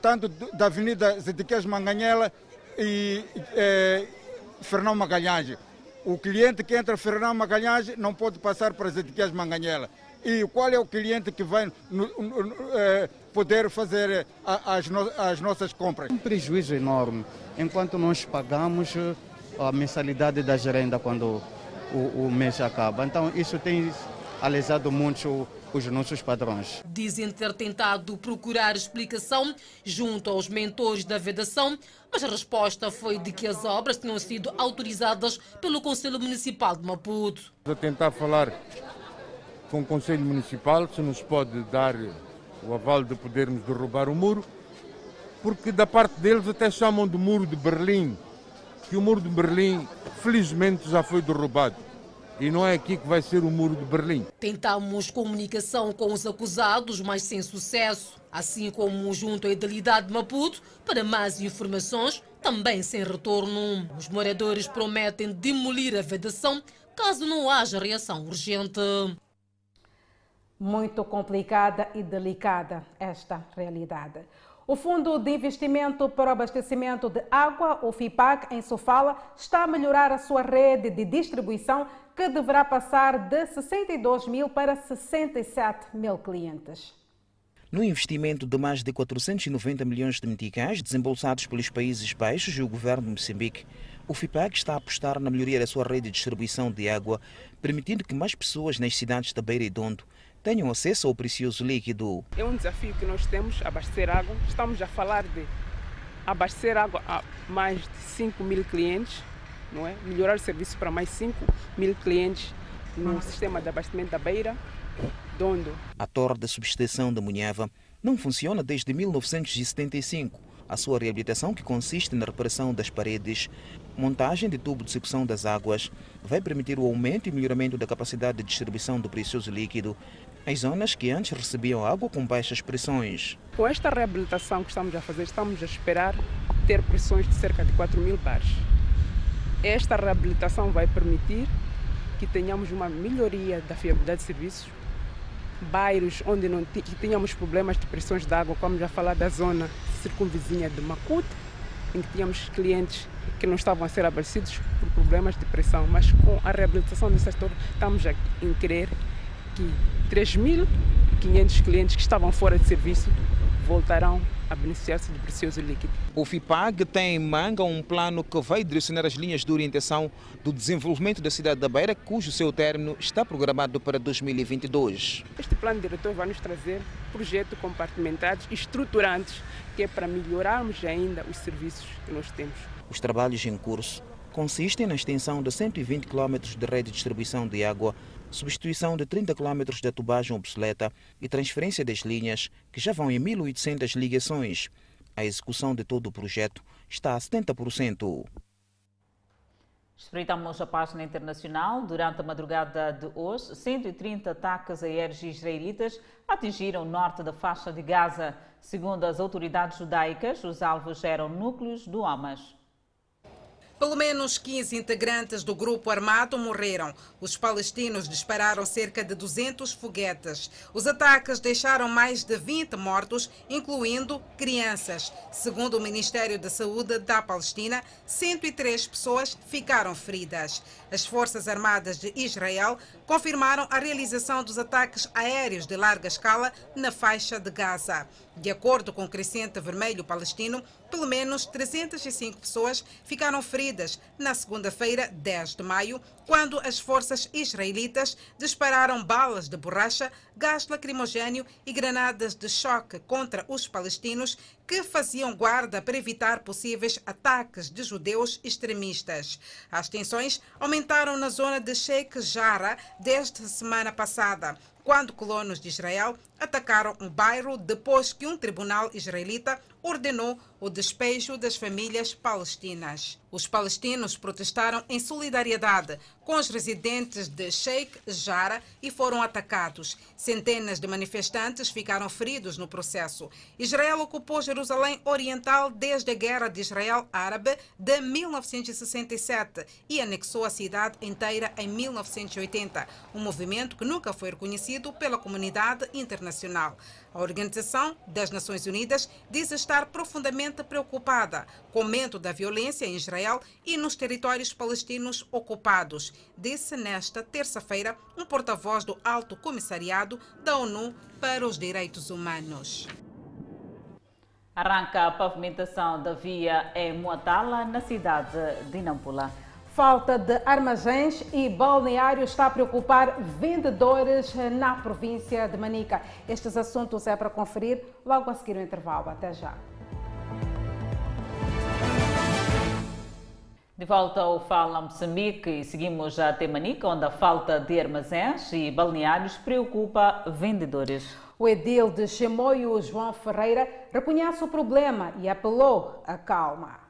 [0.00, 2.32] tanto da Avenida Zedequias Manganhela
[2.78, 4.06] e é,
[4.60, 5.58] Fernão Magalhães.
[6.04, 9.88] O cliente que entra Fernão Magalhães não pode passar para Zedequias Manganhela.
[10.24, 15.10] E qual é o cliente que vai no, no, é, poder fazer eh, as, no,
[15.16, 16.10] as nossas compras?
[16.10, 17.24] Um prejuízo enorme,
[17.58, 19.14] enquanto nós pagamos eh,
[19.58, 21.42] a mensalidade da gerenda quando
[21.92, 23.04] o, o mês acaba.
[23.04, 23.92] Então isso tem
[24.40, 26.82] alesado muito os nossos padrões.
[26.86, 31.78] Dizem ter tentado procurar explicação junto aos mentores da vedação,
[32.10, 36.84] mas a resposta foi de que as obras tinham sido autorizadas pelo Conselho Municipal de
[36.84, 37.52] Maputo.
[37.64, 38.52] Vou tentar falar
[39.70, 41.94] com o Conselho Municipal se nos pode dar
[42.62, 44.44] o aval de podermos derrubar o muro,
[45.42, 48.16] porque da parte deles até chamam de muro de Berlim,
[48.88, 49.86] que o muro de Berlim
[50.22, 51.76] felizmente já foi derrubado.
[52.40, 54.26] E não é aqui que vai ser o muro de Berlim.
[54.40, 58.14] Tentamos comunicação com os acusados, mas sem sucesso.
[58.32, 63.88] Assim como junto à Idalidade de Maputo, para mais informações, também sem retorno.
[63.98, 66.62] Os moradores prometem demolir a vedação
[66.96, 68.80] caso não haja reação urgente
[70.62, 74.20] muito complicada e delicada esta realidade.
[74.64, 79.66] O Fundo de Investimento para o Abastecimento de Água, o FIPAC, em Sofala, está a
[79.66, 86.16] melhorar a sua rede de distribuição, que deverá passar de 62 mil para 67 mil
[86.16, 86.94] clientes.
[87.72, 92.68] No investimento de mais de 490 milhões de meticais desembolsados pelos Países Baixos e o
[92.68, 93.66] governo de Moçambique,
[94.06, 97.20] o FIPAC está a apostar na melhoria da sua rede de distribuição de água,
[97.60, 100.04] permitindo que mais pessoas nas cidades da Beira e Dondo
[100.42, 102.24] tenham acesso ao precioso líquido.
[102.36, 104.34] É um desafio que nós temos, abastecer água.
[104.48, 105.46] Estamos a falar de
[106.26, 109.22] abastecer água a mais de 5 mil clientes,
[109.72, 109.94] não é?
[110.04, 111.34] melhorar o serviço para mais 5
[111.76, 112.52] mil clientes
[112.96, 114.56] no sistema de abastecimento da Beira,
[115.38, 115.74] Dondo.
[115.98, 117.70] A torre de subestação da Munhava
[118.02, 120.52] não funciona desde 1975.
[120.68, 123.50] A sua reabilitação, que consiste na reparação das paredes,
[123.96, 125.90] montagem de tubo de sucção das águas,
[126.22, 129.96] vai permitir o aumento e melhoramento da capacidade de distribuição do precioso líquido
[130.46, 133.38] em zonas que antes recebiam água com baixas pressões.
[133.56, 136.14] Com esta reabilitação que estamos a fazer, estamos a esperar
[136.66, 138.48] ter pressões de cerca de 4 mil bares.
[139.62, 141.46] Esta reabilitação vai permitir
[142.18, 144.66] que tenhamos uma melhoria da fiabilidade de serviços,
[145.70, 146.66] bairros onde não
[147.00, 149.70] tínhamos problemas de pressões de água, como já falar da zona
[150.02, 151.28] circunvizinha de Macuto,
[151.94, 153.06] em que tínhamos clientes
[153.38, 157.24] que não estavam a ser abastecidos por problemas de pressão, mas com a reabilitação desse
[157.24, 158.14] setor estamos a
[158.58, 158.88] querer
[159.54, 159.70] que
[160.12, 163.08] 3.500 clientes que estavam fora de serviço
[163.66, 164.20] voltarão
[164.50, 165.90] a beneficiar-se do precioso líquido.
[166.14, 170.12] O FIPAG tem em manga um plano que vai direcionar as linhas de orientação
[170.44, 175.24] do desenvolvimento da cidade da Beira, cujo seu término está programado para 2022.
[175.38, 179.36] Este plano diretor vai nos trazer projetos compartimentados e estruturantes,
[179.74, 182.52] que é para melhorarmos ainda os serviços que nós temos.
[182.90, 187.64] Os trabalhos em curso consistem na extensão de 120 km de rede de distribuição de
[187.64, 187.94] água
[188.32, 190.90] substituição de 30 km da tubagem obsoleta
[191.20, 194.68] e transferência das linhas, que já vão em 1.800 ligações.
[195.16, 198.24] A execução de todo o projeto está a 70%.
[199.96, 201.86] Espreitamos a página internacional.
[201.86, 207.82] Durante a madrugada de hoje, 130 ataques aéreos israelitas atingiram o norte da faixa de
[207.82, 208.36] Gaza.
[208.60, 212.56] Segundo as autoridades judaicas, os alvos eram núcleos do Hamas.
[213.82, 216.94] Pelo menos 15 integrantes do grupo armado morreram.
[217.20, 220.48] Os palestinos dispararam cerca de 200 foguetes.
[220.72, 225.12] Os ataques deixaram mais de 20 mortos, incluindo crianças.
[225.32, 230.62] Segundo o Ministério da Saúde da Palestina, 103 pessoas ficaram feridas.
[230.88, 236.92] As Forças Armadas de Israel confirmaram a realização dos ataques aéreos de larga escala na
[236.92, 238.06] faixa de Gaza.
[238.36, 245.08] De acordo com o Crescente Vermelho Palestino, pelo menos 305 pessoas ficaram feridas na segunda-feira,
[245.10, 252.34] 10 de maio, quando as forças israelitas dispararam balas de borracha, gás lacrimogênio e granadas
[252.34, 259.40] de choque contra os palestinos que faziam guarda para evitar possíveis ataques de judeus extremistas.
[259.70, 265.68] As tensões aumentaram na zona de Sheikh Jarrah desde a semana passada, quando colonos de
[265.68, 273.18] Israel atacaram um bairro depois que um tribunal israelita ordenou o despejo das famílias palestinas.
[273.32, 279.98] Os palestinos protestaram em solidariedade com os residentes de Sheikh Jarrah e foram atacados.
[280.16, 283.28] Centenas de manifestantes ficaram feridos no processo.
[283.58, 290.96] Israel ocupou Jerusalém Oriental desde a Guerra de Israel-Árabe de 1967 e anexou a cidade
[291.02, 296.76] inteira em 1980, um movimento que nunca foi reconhecido pela comunidade internacional.
[297.14, 302.96] A Organização das Nações Unidas diz estar profundamente preocupada com o aumento da violência em
[302.96, 310.56] Israel e nos territórios palestinos ocupados, disse nesta terça-feira um porta-voz do Alto Comissariado da
[310.56, 312.88] ONU para os Direitos Humanos.
[314.54, 318.38] Arranca a pavimentação da via em Moatala, na cidade
[318.70, 319.30] de Nampula.
[319.74, 326.02] Falta de armazéns e balneários está a preocupar vendedores na província de Manica.
[326.28, 329.08] Estes assuntos é para conferir logo a seguir o intervalo.
[329.08, 329.54] Até já.
[333.78, 338.70] De volta ao Fala Moçambique e seguimos até Manica, onde a falta de armazéns e
[338.70, 341.16] balneários preocupa vendedores.
[341.38, 346.81] O edil de Chemoio, João Ferreira, reconhece o problema e apelou à calma.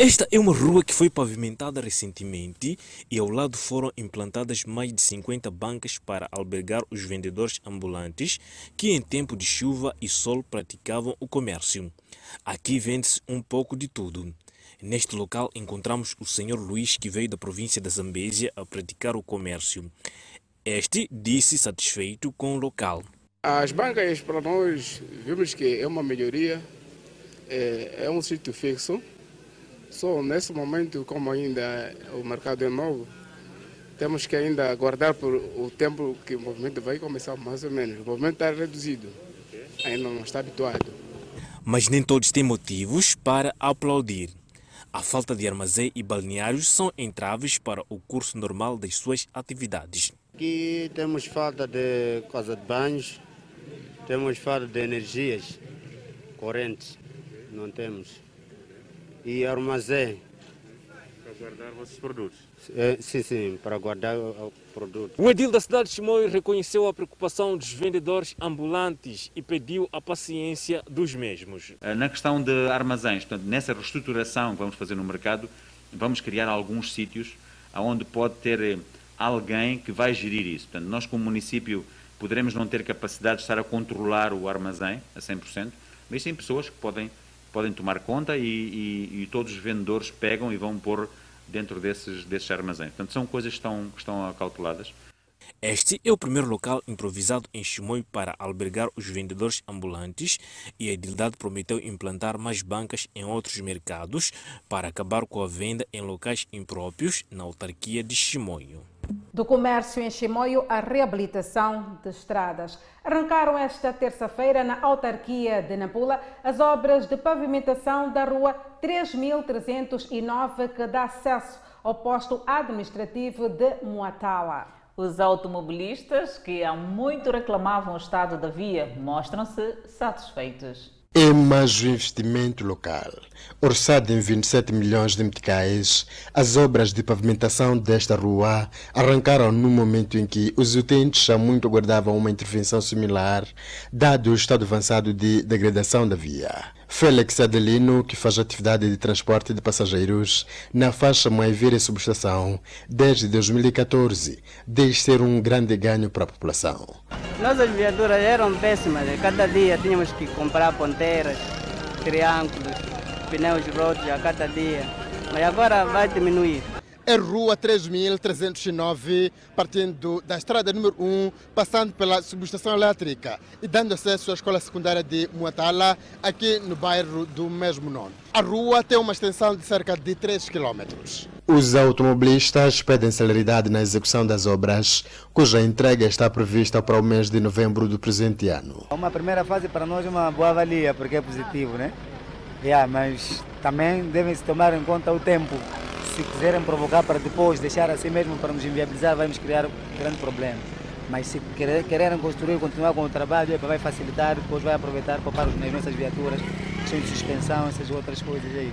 [0.00, 2.78] Esta é uma rua que foi pavimentada recentemente
[3.10, 8.38] e ao lado foram implantadas mais de 50 bancas para albergar os vendedores ambulantes
[8.76, 11.92] que em tempo de chuva e sol praticavam o comércio.
[12.44, 14.32] Aqui vende-se um pouco de tudo.
[14.80, 19.22] Neste local encontramos o senhor Luiz que veio da província da Zambésia a praticar o
[19.22, 19.90] comércio.
[20.64, 23.02] Este disse satisfeito com o local.
[23.42, 26.62] As bancas para nós vimos que é uma melhoria,
[27.48, 29.02] é, é um sítio fixo
[29.90, 33.06] só nesse momento, como ainda o mercado é novo,
[33.98, 38.00] temos que ainda aguardar por o tempo que o movimento vai começar, mais ou menos.
[38.00, 39.08] O movimento está reduzido,
[39.84, 40.92] ainda não está habituado.
[41.64, 44.30] Mas nem todos têm motivos para aplaudir.
[44.92, 50.12] A falta de armazém e balneários são entraves para o curso normal das suas atividades.
[50.34, 53.20] Aqui temos falta de casa de banhos,
[54.06, 55.58] temos falta de energias
[56.38, 56.96] correntes,
[57.50, 58.27] não temos
[59.24, 60.20] e armazém.
[61.24, 62.38] Para guardar vossos produtos?
[62.74, 65.12] É, sim, sim, para guardar o produto.
[65.20, 70.00] O edil da cidade de Chimoio reconheceu a preocupação dos vendedores ambulantes e pediu a
[70.00, 71.74] paciência dos mesmos.
[71.80, 75.48] Eh, na questão de armazéns, portanto, nessa reestruturação que vamos fazer no mercado,
[75.92, 77.36] vamos criar alguns sítios
[77.74, 78.78] onde pode ter eh,
[79.16, 80.66] alguém que vai gerir isso.
[80.68, 81.84] Portanto, nós como município
[82.18, 85.70] poderemos não ter capacidade de estar a controlar o armazém a 100%,
[86.10, 87.10] mas sim pessoas que podem
[87.52, 91.08] podem tomar conta e, e, e, todos os vendedores pegam e vão pôr
[91.46, 92.90] dentro desses, desses armazéns.
[92.90, 94.92] Portanto, são coisas que estão, que estão calculadas.
[95.60, 100.38] Este é o primeiro local improvisado em Chimoio para albergar os vendedores ambulantes
[100.78, 104.32] e a edilidade prometeu implantar mais bancas em outros mercados
[104.68, 108.82] para acabar com a venda em locais impróprios na autarquia de Chimoio.
[109.32, 112.78] Do comércio em Chimoio à reabilitação de estradas.
[113.02, 120.86] Arrancaram esta terça-feira na autarquia de Nampula as obras de pavimentação da rua 3309 que
[120.86, 124.77] dá acesso ao posto administrativo de Moatala.
[124.98, 130.97] Os automobilistas, que há muito reclamavam o estado da via, mostram-se satisfeitos.
[131.20, 133.10] É mais um investimento local.
[133.60, 140.16] Orçado em 27 milhões de meticais, as obras de pavimentação desta rua arrancaram no momento
[140.16, 143.44] em que os utentes já muito aguardavam uma intervenção similar,
[143.92, 146.66] dado o estado avançado de degradação da via.
[146.86, 154.38] Félix Adelino, que faz atividade de transporte de passageiros na faixa Moivira Subestação desde 2014,
[154.68, 156.86] diz ser um grande ganho para a população.
[157.40, 161.38] Nossas viaturas eram péssimas, cada dia tínhamos que comprar ponteiras,
[162.02, 162.76] triângulos,
[163.30, 164.82] pneus rotos a cada dia,
[165.32, 166.62] mas agora vai diminuir
[167.08, 174.30] é Rua 3309, partindo da estrada número 1, passando pela subestação elétrica e dando acesso
[174.30, 178.12] à escola secundária de Muatala, aqui no bairro do mesmo nome.
[178.34, 180.82] A rua tem uma extensão de cerca de 3 km.
[181.46, 185.02] Os automobilistas pedem celeridade na execução das obras,
[185.32, 188.86] cuja entrega está prevista para o mês de novembro do presente ano.
[188.90, 191.90] Uma primeira fase para nós é uma boa avalia, porque é positivo, né?
[192.62, 195.56] Yeah, mas também devem-se tomar em conta o tempo
[196.18, 199.70] se quiserem provocar para depois deixar assim mesmo para nos inviabilizar, vai nos criar um
[199.96, 200.58] grande problema.
[201.08, 205.52] Mas se quererem construir, continuar com o trabalho, vai facilitar, depois vai aproveitar para parar
[205.52, 206.40] nas nossas viaturas,
[206.80, 208.72] questão de suspensão, essas outras coisas aí.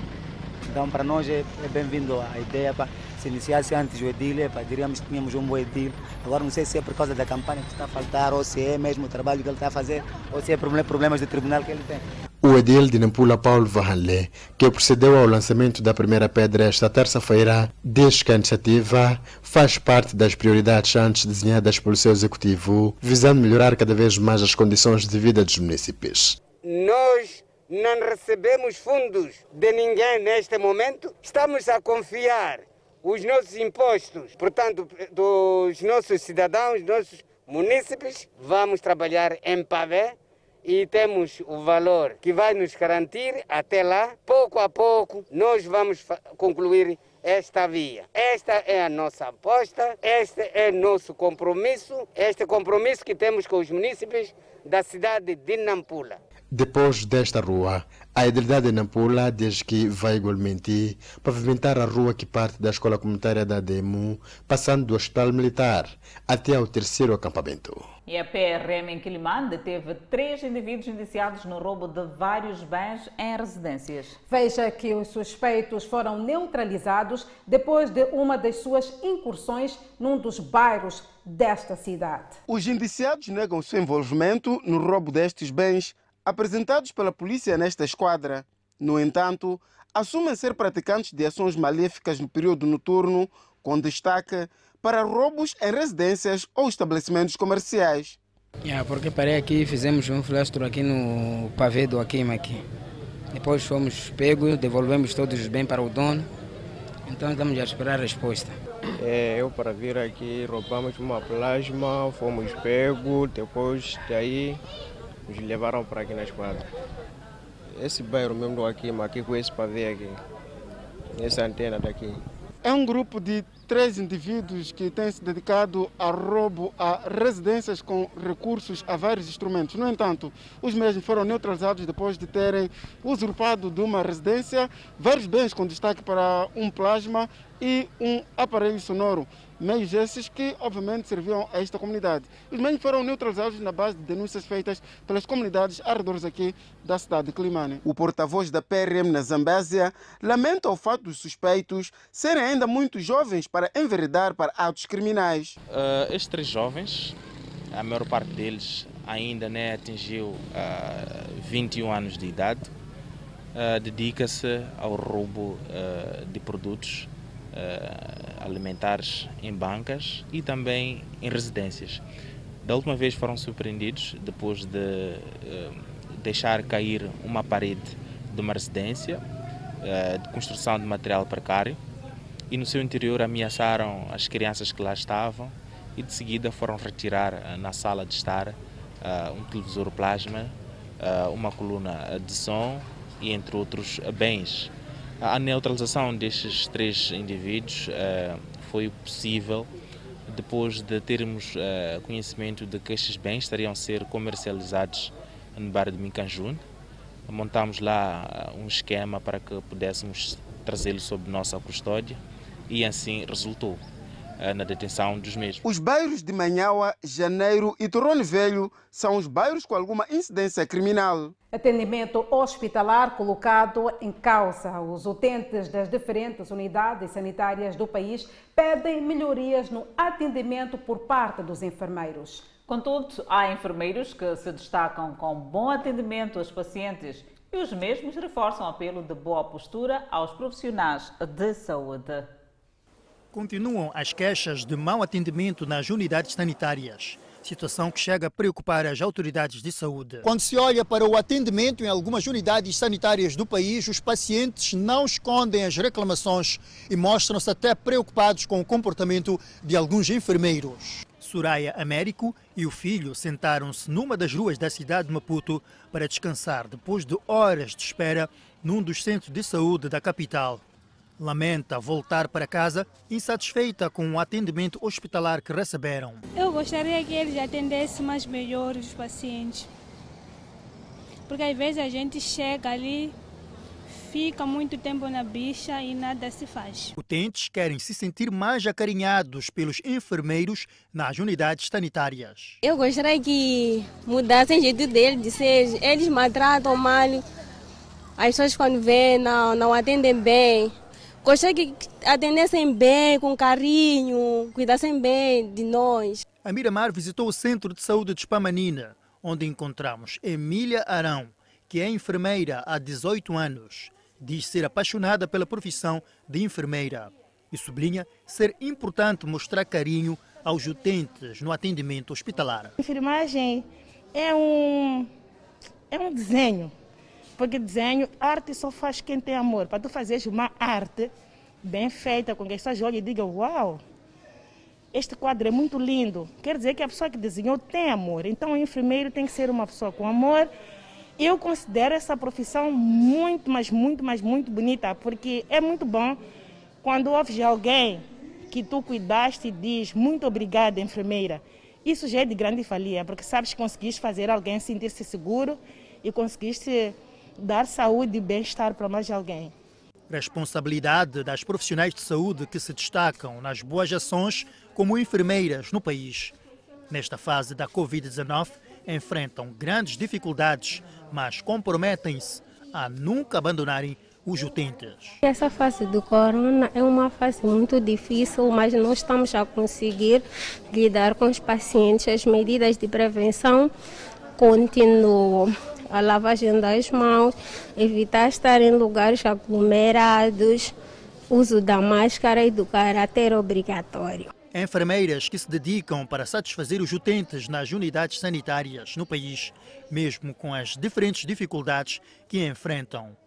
[0.68, 2.74] Então, para nós é, é bem-vindo a ideia.
[2.74, 2.89] Para,
[3.20, 5.91] se iniciasse antes o edil, para, diríamos que tínhamos um bom edil.
[6.26, 8.60] Agora, não sei se é por causa da campanha que está a faltar, ou se
[8.66, 11.64] é mesmo o trabalho que ele está a fazer, ou se é problemas de tribunal
[11.64, 12.00] que ele tem.
[12.46, 17.74] O edil de Nampula Paulo Vahanle, que procedeu ao lançamento da primeira pedra esta terça-feira,
[17.84, 23.76] diz que a iniciativa faz parte das prioridades antes desenhadas pelo seu executivo, visando melhorar
[23.76, 26.39] cada vez mais as condições de vida dos municípios.
[26.64, 32.60] Nós não recebemos fundos de ninguém neste momento, estamos a confiar
[33.02, 40.16] os nossos impostos, portanto, dos nossos cidadãos, nossos munícipes, vamos trabalhar em pavé
[40.66, 44.16] e temos o valor que vai nos garantir até lá.
[44.26, 46.05] Pouco a pouco nós vamos
[46.36, 48.05] concluir esta via.
[48.13, 53.70] Esta é a nossa aposta, este é nosso compromisso, este compromisso que temos com os
[53.70, 54.36] munícipes
[54.66, 56.20] da cidade de Nampula.
[56.58, 57.84] Depois desta rua,
[58.16, 62.97] a Edilidade de Nampula diz que vai igualmente pavimentar a rua que parte da Escola
[62.97, 65.86] Comunitária da Demo, passando do Hospital Militar
[66.26, 67.76] até ao terceiro acampamento.
[68.08, 73.36] E a PRM em Quilimane deteve três indivíduos indiciados no roubo de vários bens em
[73.36, 74.16] residências.
[74.32, 81.03] Veja que os suspeitos foram neutralizados depois de uma das suas incursões num dos bairros
[81.26, 82.38] desta cidade.
[82.47, 85.93] Os indiciados negam seu envolvimento no roubo destes bens
[86.26, 88.46] apresentados pela polícia nesta esquadra.
[88.80, 89.62] No entanto,
[89.94, 93.30] assumem ser praticantes de ações maléficas no período noturno,
[93.62, 94.50] com destaque
[94.82, 98.20] para roubos em residências ou estabelecimentos comerciais.
[98.64, 102.62] Yeah, porque parei aqui, fizemos um flastro aqui no pavê do Aquima aqui.
[103.34, 106.24] Depois fomos pegos, devolvemos todos os bens para o dono.
[107.08, 108.52] Então estamos a esperar a resposta.
[109.02, 114.56] É, eu para vir aqui roubamos uma plasma, fomos pegos, depois daí
[115.28, 116.66] nos levaram para aqui na esquadra.
[117.82, 120.10] Esse bairro mesmo aqui, aqui com esse pavê aqui,
[121.22, 122.14] essa antena daqui.
[122.64, 128.10] É um grupo de três indivíduos que têm se dedicado a roubo a residências com
[128.20, 129.76] recursos a vários instrumentos.
[129.76, 132.68] No entanto, os mesmos foram neutralizados depois de terem
[133.04, 134.68] usurpado de uma residência
[134.98, 137.30] vários bens com destaque para um plasma
[137.62, 139.28] e um aparelho sonoro
[139.60, 142.26] meios esses que, obviamente, serviam a esta comunidade.
[142.51, 146.53] Os meios foram neutralizados na base de denúncias feitas pelas comunidades arredores aqui
[146.84, 147.82] da cidade de Climane.
[147.84, 153.47] O porta-voz da PRM na Zambésia lamenta o fato dos suspeitos serem ainda muito jovens
[153.47, 155.56] para enveredar para atos criminais.
[155.70, 157.16] Uh, estes três jovens,
[157.74, 162.62] a maior parte deles ainda nem atingiu uh, ah, 21 anos de idade,
[163.53, 165.58] uh, dedica-se ao roubo
[166.32, 167.14] de produtos uh,
[168.39, 172.01] alimentares em bancas e também em residências.
[172.66, 175.76] Da última vez foram surpreendidos depois de uh,
[176.24, 177.95] deixar cair uma parede
[178.34, 181.78] de uma residência uh, de construção de material precário
[182.49, 185.51] e no seu interior ameaçaram as crianças que lá estavam
[185.95, 188.53] e de seguida foram retirar na sala de estar
[189.38, 190.45] um televisor plasma,
[191.34, 192.82] uma coluna de som
[193.22, 194.70] e entre outros bens.
[195.22, 197.88] A neutralização destes três indivíduos
[198.70, 199.66] foi possível
[200.36, 201.53] depois de termos
[202.03, 205.13] conhecimento de que estes bens estariam a ser comercializados
[205.57, 206.55] no bairro de Micanjun.
[207.30, 212.18] Montamos lá um esquema para que pudéssemos trazê-los sob nossa custódia
[212.70, 213.80] e assim resultou
[214.56, 215.62] na detenção dos mesmos.
[215.64, 221.32] Os bairros de Manhaua, Janeiro e Torrone Velho são os bairros com alguma incidência criminal.
[221.52, 224.80] Atendimento hospitalar colocado em causa.
[224.82, 231.64] Os utentes das diferentes unidades sanitárias do país pedem melhorias no atendimento por parte dos
[231.64, 232.44] enfermeiros.
[232.68, 237.24] Contudo, há enfermeiros que se destacam com bom atendimento aos pacientes
[237.54, 242.26] e os mesmos reforçam o apelo de boa postura aos profissionais de saúde.
[243.36, 249.02] Continuam as queixas de mau atendimento nas unidades sanitárias, situação que chega a preocupar as
[249.02, 250.22] autoridades de saúde.
[250.24, 255.04] Quando se olha para o atendimento em algumas unidades sanitárias do país, os pacientes não
[255.04, 261.06] escondem as reclamações e mostram-se até preocupados com o comportamento de alguns enfermeiros.
[261.20, 265.62] Soraya Américo e o filho sentaram-se numa das ruas da cidade de Maputo
[265.92, 268.30] para descansar depois de horas de espera
[268.64, 270.62] num dos centros de saúde da capital.
[271.20, 276.16] Lamenta voltar para casa insatisfeita com o atendimento hospitalar que receberam.
[276.36, 279.66] Eu gostaria que eles atendessem mais melhor os pacientes.
[281.28, 283.13] Porque às vezes a gente chega ali,
[284.11, 286.93] fica muito tempo na bicha e nada se faz.
[286.97, 292.57] Utentes querem se sentir mais acarinhados pelos enfermeiros nas unidades sanitárias.
[292.61, 297.24] Eu gostaria que mudassem o jeito deles, de ser, eles maltratam mal,
[298.18, 300.72] as pessoas quando vêm não, não atendem bem.
[301.26, 306.24] Gostaria que atendessem bem, com carinho, cuidassem bem de nós.
[306.44, 311.28] A Miramar visitou o Centro de Saúde de Spamanina, onde encontramos Emília Arão,
[311.68, 313.90] que é enfermeira há 18 anos.
[314.22, 316.00] Diz ser apaixonada pela profissão
[316.30, 317.12] de enfermeira
[317.52, 322.72] e sublinha ser importante mostrar carinho aos utentes no atendimento hospitalar.
[322.78, 323.66] A enfermagem
[324.14, 325.08] é um,
[325.90, 326.72] é um desenho,
[327.38, 329.68] porque desenho, arte só faz quem tem amor.
[329.68, 331.12] Para tu fazeres uma arte
[331.62, 333.80] bem feita, com que as pessoas olhem e digam, uau,
[334.94, 336.30] este quadro é muito lindo.
[336.42, 338.26] Quer dizer que a pessoa que desenhou tem amor.
[338.26, 340.48] Então o enfermeiro tem que ser uma pessoa com amor.
[341.20, 346.16] Eu considero essa profissão muito, mas muito, mas muito bonita, porque é muito bom
[346.84, 348.02] quando ouves alguém
[348.52, 351.42] que tu cuidaste e diz muito obrigada, enfermeira.
[351.86, 355.58] Isso já é de grande valia, porque sabes que conseguiste fazer alguém sentir-se seguro
[356.04, 356.94] e conseguiste
[357.38, 359.52] dar saúde e bem-estar para mais alguém.
[360.10, 366.32] Responsabilidade das profissionais de saúde que se destacam nas boas ações como enfermeiras no país.
[366.92, 368.50] Nesta fase da Covid-19,
[368.88, 375.12] enfrentam grandes dificuldades, mas comprometem-se a nunca abandonarem os utentes.
[375.22, 380.22] Essa fase do corona é uma fase muito difícil, mas nós estamos a conseguir
[380.74, 382.08] lidar com os pacientes.
[382.08, 383.70] As medidas de prevenção
[384.36, 385.56] continuam
[385.90, 387.36] a lavagem das mãos,
[387.78, 390.74] evitar estar em lugares aglomerados,
[391.30, 394.34] uso da máscara e do caráter obrigatório.
[394.54, 399.52] Enfermeiras que se dedicam para satisfazer os utentes nas unidades sanitárias no país,
[399.92, 403.18] mesmo com as diferentes dificuldades que enfrentam.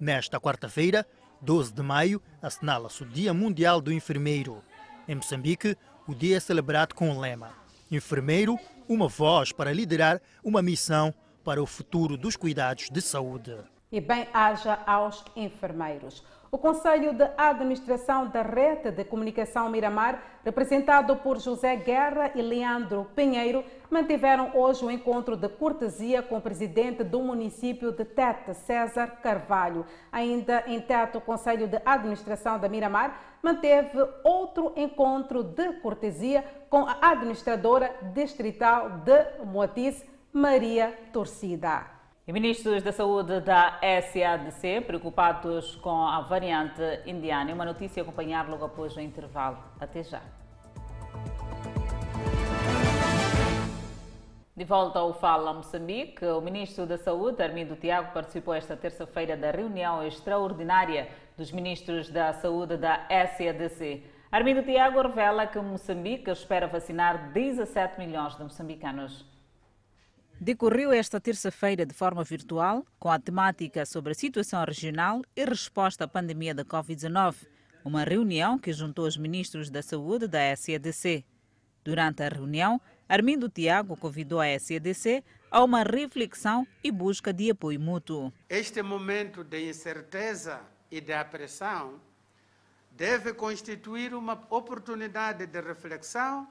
[0.00, 1.06] Nesta quarta-feira,
[1.42, 4.62] 12 de maio, assinala-se o Dia Mundial do Enfermeiro.
[5.06, 5.76] Em Moçambique,
[6.08, 11.12] o dia é celebrado com o lema Enfermeiro, uma voz para liderar uma missão
[11.44, 13.56] para o futuro dos cuidados de saúde.
[13.90, 16.24] E bem-haja aos enfermeiros.
[16.54, 23.06] O Conselho de Administração da Rede de Comunicação Miramar, representado por José Guerra e Leandro
[23.16, 29.06] Pinheiro, mantiveram hoje um encontro de cortesia com o presidente do município de Tete, César
[29.22, 29.86] Carvalho.
[30.12, 36.86] Ainda em Tete, o Conselho de Administração da Miramar manteve outro encontro de cortesia com
[36.86, 41.84] a administradora distrital de Moatiz, Maria Torcida.
[42.26, 47.52] E ministros da Saúde da SADC preocupados com a variante indiana.
[47.52, 49.58] Uma notícia a acompanhar logo após o intervalo.
[49.78, 50.22] Até já.
[54.56, 59.50] De volta ao Fala Moçambique, o ministro da Saúde, Armindo Tiago, participou esta terça-feira da
[59.50, 64.02] reunião extraordinária dos ministros da Saúde da SADC.
[64.30, 69.31] Armindo Tiago revela que Moçambique espera vacinar 17 milhões de moçambicanos.
[70.44, 76.02] Decorreu esta terça-feira de forma virtual, com a temática sobre a situação regional e resposta
[76.02, 77.46] à pandemia da Covid-19,
[77.84, 81.24] uma reunião que juntou os ministros da Saúde da SADC.
[81.84, 87.78] Durante a reunião, Armindo Tiago convidou a SEDC a uma reflexão e busca de apoio
[87.78, 88.32] mútuo.
[88.48, 90.58] Este momento de incerteza
[90.90, 92.00] e de apressão
[92.90, 96.48] deve constituir uma oportunidade de reflexão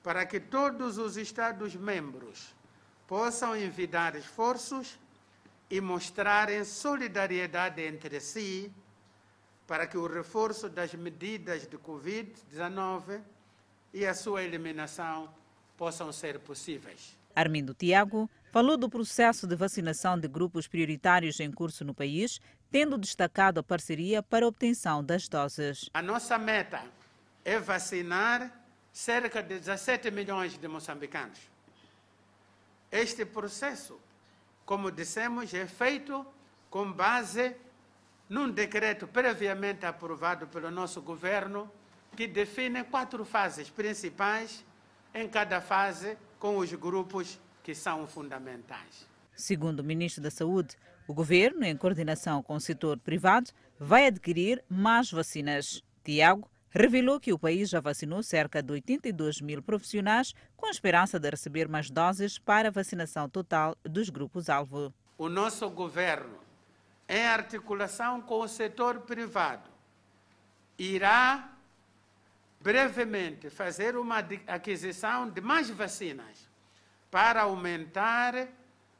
[0.00, 2.59] para que todos os Estados-membros
[3.10, 4.96] possam envidar esforços
[5.68, 8.72] e mostrarem solidariedade entre si
[9.66, 13.20] para que o reforço das medidas de Covid-19
[13.92, 15.28] e a sua eliminação
[15.76, 17.18] possam ser possíveis.
[17.34, 22.40] Armindo Tiago falou do processo de vacinação de grupos prioritários em curso no país,
[22.70, 25.90] tendo destacado a parceria para a obtenção das doses.
[25.92, 26.80] A nossa meta
[27.44, 28.52] é vacinar
[28.92, 31.50] cerca de 17 milhões de moçambicanos.
[32.90, 34.00] Este processo,
[34.64, 36.26] como dissemos, é feito
[36.68, 37.54] com base
[38.28, 41.70] num decreto previamente aprovado pelo nosso governo,
[42.16, 44.64] que define quatro fases principais,
[45.14, 49.08] em cada fase, com os grupos que são fundamentais.
[49.34, 50.76] Segundo o ministro da Saúde,
[51.08, 55.82] o governo, em coordenação com o setor privado, vai adquirir mais vacinas.
[56.04, 61.18] Tiago revelou que o país já vacinou cerca de 82 mil profissionais, com a esperança
[61.18, 64.94] de receber mais doses para a vacinação total dos grupos-alvo.
[65.18, 66.38] O nosso governo,
[67.08, 69.68] em articulação com o setor privado,
[70.78, 71.52] irá
[72.60, 76.48] brevemente fazer uma aquisição de mais vacinas
[77.10, 78.48] para aumentar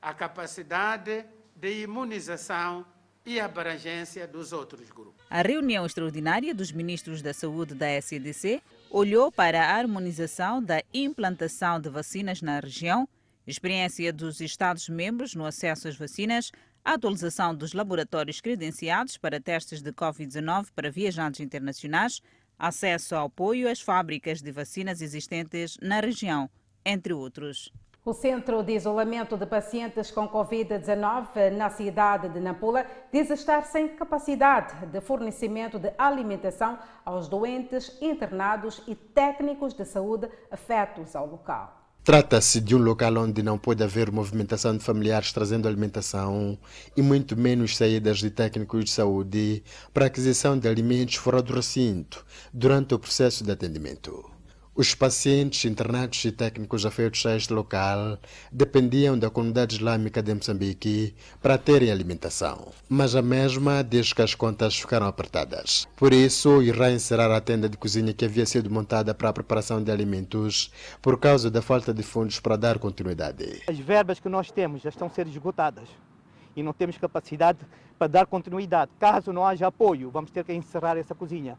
[0.03, 2.85] a capacidade de imunização
[3.25, 5.21] e abrangência dos outros grupos.
[5.29, 11.81] A reunião extraordinária dos ministros da Saúde da SEDC olhou para a harmonização da implantação
[11.81, 13.09] de vacinas na região,
[13.47, 16.51] experiência dos Estados-membros no acesso às vacinas,
[16.85, 22.21] a atualização dos laboratórios credenciados para testes de Covid-19 para viajantes internacionais,
[22.59, 26.49] acesso ao apoio às fábricas de vacinas existentes na região,
[26.85, 27.71] entre outros.
[28.03, 33.89] O Centro de Isolamento de Pacientes com Covid-19 na cidade de Nampula diz estar sem
[33.89, 41.79] capacidade de fornecimento de alimentação aos doentes internados e técnicos de saúde afetos ao local.
[42.03, 46.59] Trata-se de um local onde não pode haver movimentação de familiares trazendo alimentação
[46.97, 52.25] e muito menos saídas de técnicos de saúde para aquisição de alimentos fora do recinto
[52.51, 54.40] durante o processo de atendimento.
[54.81, 58.19] Os pacientes internados e técnicos afeitos a este local
[58.51, 64.35] dependiam da comunidade islâmica de Moçambique para terem alimentação, mas a mesma diz que as
[64.35, 65.87] contas ficaram apertadas.
[65.99, 69.85] Por isso, irá encerrar a tenda de cozinha que havia sido montada para a preparação
[69.85, 70.73] de alimentos
[71.03, 73.61] por causa da falta de fundos para dar continuidade.
[73.69, 75.91] As verbas que nós temos já estão a ser esgotadas
[76.57, 77.59] e não temos capacidade
[77.99, 78.93] para dar continuidade.
[78.99, 81.59] Caso não haja apoio, vamos ter que encerrar essa cozinha.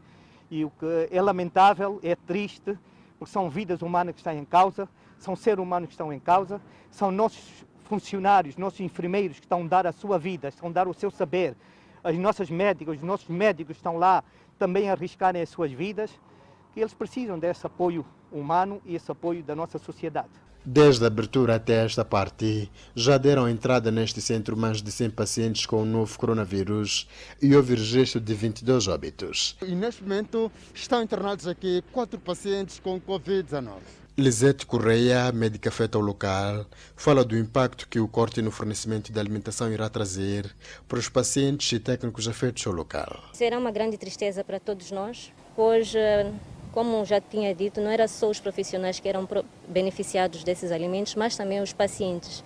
[0.50, 2.76] E o que é lamentável, é triste,
[3.22, 6.60] porque são vidas humanas que estão em causa, são seres humanos que estão em causa,
[6.90, 10.88] são nossos funcionários, nossos enfermeiros que estão a dar a sua vida, estão a dar
[10.88, 11.56] o seu saber,
[12.02, 14.24] as nossas médicas, os nossos médicos estão lá
[14.58, 16.10] também a arriscarem as suas vidas,
[16.72, 20.30] que eles precisam desse apoio humano e esse apoio da nossa sociedade.
[20.64, 25.66] Desde a abertura até esta parte, já deram entrada neste centro mais de 100 pacientes
[25.66, 27.08] com o novo coronavírus
[27.40, 29.56] e houve registro de 22 óbitos.
[29.60, 33.72] E neste momento estão internados aqui quatro pacientes com Covid-19.
[34.16, 39.18] Lisete Correia, médica afeta ao local, fala do impacto que o corte no fornecimento de
[39.18, 40.54] alimentação irá trazer
[40.86, 43.20] para os pacientes e técnicos afetos ao local.
[43.32, 45.92] Será uma grande tristeza para todos nós, pois
[46.72, 49.28] como já tinha dito, não era só os profissionais que eram
[49.68, 52.42] beneficiados desses alimentos, mas também os pacientes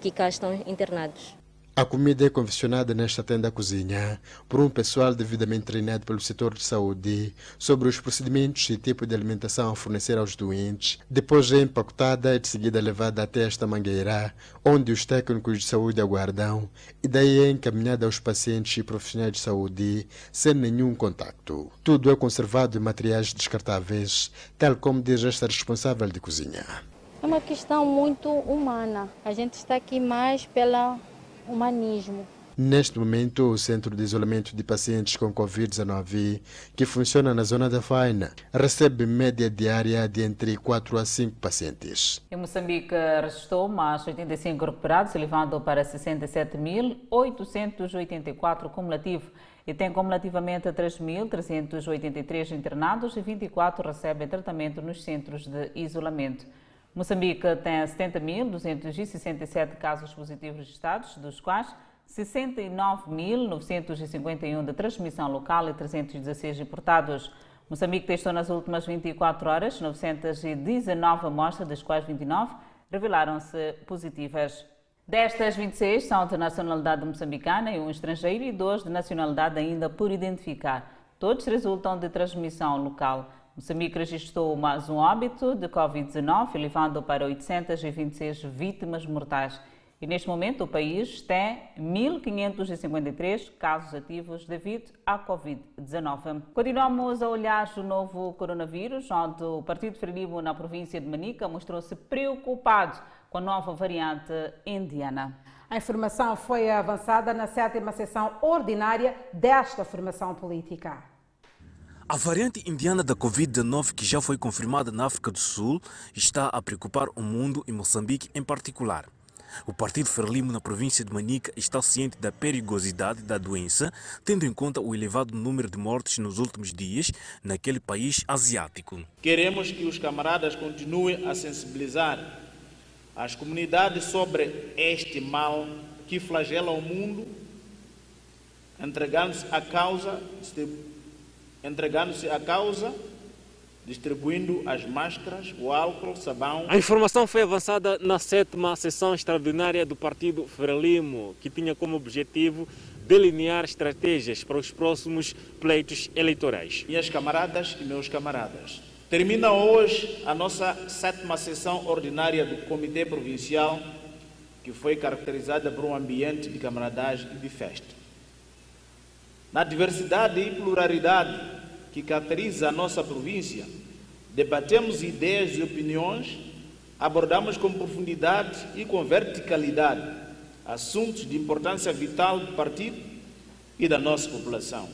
[0.00, 1.43] que cá estão internados.
[1.76, 6.62] A comida é confeccionada nesta tenda cozinha por um pessoal devidamente treinado pelo setor de
[6.62, 11.00] saúde sobre os procedimentos e tipo de alimentação a fornecer aos doentes.
[11.10, 14.32] Depois é empacotada e de seguida levada até esta mangueira,
[14.64, 16.70] onde os técnicos de saúde aguardam,
[17.02, 21.72] e daí é encaminhada aos pacientes e profissionais de saúde sem nenhum contacto.
[21.82, 26.64] Tudo é conservado em materiais descartáveis, tal como diz esta responsável de cozinha.
[27.20, 29.08] É uma questão muito humana.
[29.24, 31.00] A gente está aqui mais pela
[31.48, 32.26] humanismo.
[32.56, 36.40] Neste momento, o Centro de Isolamento de Pacientes com Covid-19,
[36.76, 42.22] que funciona na zona da Faina, recebe média diária de entre 4 a 5 pacientes.
[42.30, 49.32] Em Moçambique, restou mais 85 recuperados, elevando para 67.884 cumulativo
[49.66, 56.46] e tem cumulativamente 3.383 internados e 24 recebem tratamento nos centros de isolamento.
[56.94, 61.74] Moçambique tem 70.267 casos positivos registrados, dos quais
[62.08, 67.32] 69.951 de transmissão local e 316 importados.
[67.68, 72.54] Moçambique testou nas últimas 24 horas 919 amostras, das quais 29
[72.92, 74.64] revelaram-se positivas.
[75.06, 80.12] Destas 26 são de nacionalidade moçambicana e um estrangeiro e dois de nacionalidade ainda por
[80.12, 80.94] identificar.
[81.18, 83.32] Todos resultam de transmissão local.
[83.56, 89.60] Moçambique registrou mais um óbito de Covid-19, elevando para 826 vítimas mortais.
[90.00, 96.42] E neste momento o país tem 1.553 casos ativos devido à Covid-19.
[96.52, 101.94] Continuamos a olhar o novo coronavírus, onde o Partido Frelimo na província de Manica mostrou-se
[101.94, 103.00] preocupado
[103.30, 104.32] com a nova variante
[104.66, 105.38] indiana.
[105.70, 111.13] A informação foi avançada na sétima sessão ordinária desta formação política.
[112.06, 115.80] A variante indiana da Covid-19, que já foi confirmada na África do Sul,
[116.14, 119.06] está a preocupar o mundo e Moçambique em particular.
[119.66, 123.90] O Partido Frelimo na província de Manica está ciente da perigosidade da doença,
[124.22, 127.10] tendo em conta o elevado número de mortes nos últimos dias
[127.42, 129.02] naquele país asiático.
[129.22, 132.42] Queremos que os camaradas continuem a sensibilizar
[133.16, 135.66] as comunidades sobre este mal
[136.06, 137.26] que flagela o mundo,
[138.78, 140.22] entregando-se à causa
[141.64, 142.94] entregando-se à causa,
[143.86, 146.66] distribuindo as máscaras, o álcool, sabão.
[146.68, 152.68] A informação foi avançada na sétima sessão extraordinária do Partido Frelimo, que tinha como objetivo
[153.06, 156.84] delinear estratégias para os próximos pleitos eleitorais.
[156.86, 163.78] Minhas camaradas e meus camaradas, termina hoje a nossa sétima sessão ordinária do Comitê Provincial,
[164.62, 168.03] que foi caracterizada por um ambiente de camaradagem e de festa.
[169.54, 171.40] Na diversidade e pluralidade
[171.92, 173.64] que caracteriza a nossa província,
[174.34, 176.36] debatemos ideias e opiniões,
[176.98, 180.24] abordamos com profundidade e com verticalidade
[180.66, 182.96] assuntos de importância vital do partido
[183.78, 184.88] e da nossa população.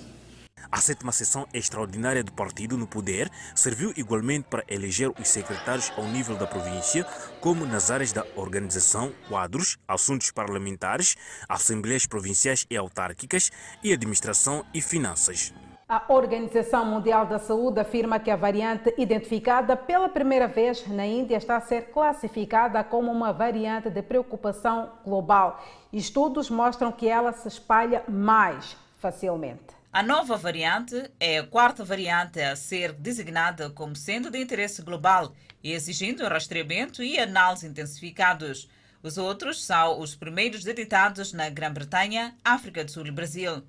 [0.73, 6.05] A sétima sessão extraordinária do partido no poder serviu igualmente para eleger os secretários ao
[6.05, 7.05] nível da província,
[7.41, 11.16] como nas áreas da organização, quadros, assuntos parlamentares,
[11.49, 13.51] assembleias provinciais e autárquicas
[13.83, 15.53] e administração e finanças.
[15.89, 21.37] A Organização Mundial da Saúde afirma que a variante identificada pela primeira vez na Índia
[21.37, 25.61] está a ser classificada como uma variante de preocupação global.
[25.93, 29.80] Estudos mostram que ela se espalha mais facilmente.
[29.93, 35.34] A nova variante é a quarta variante a ser designada como sendo de interesse global
[35.64, 38.68] e exigindo rastreamento e análise intensificados.
[39.03, 43.64] Os outros são os primeiros detectados na Grã-Bretanha, África do Sul e Brasil.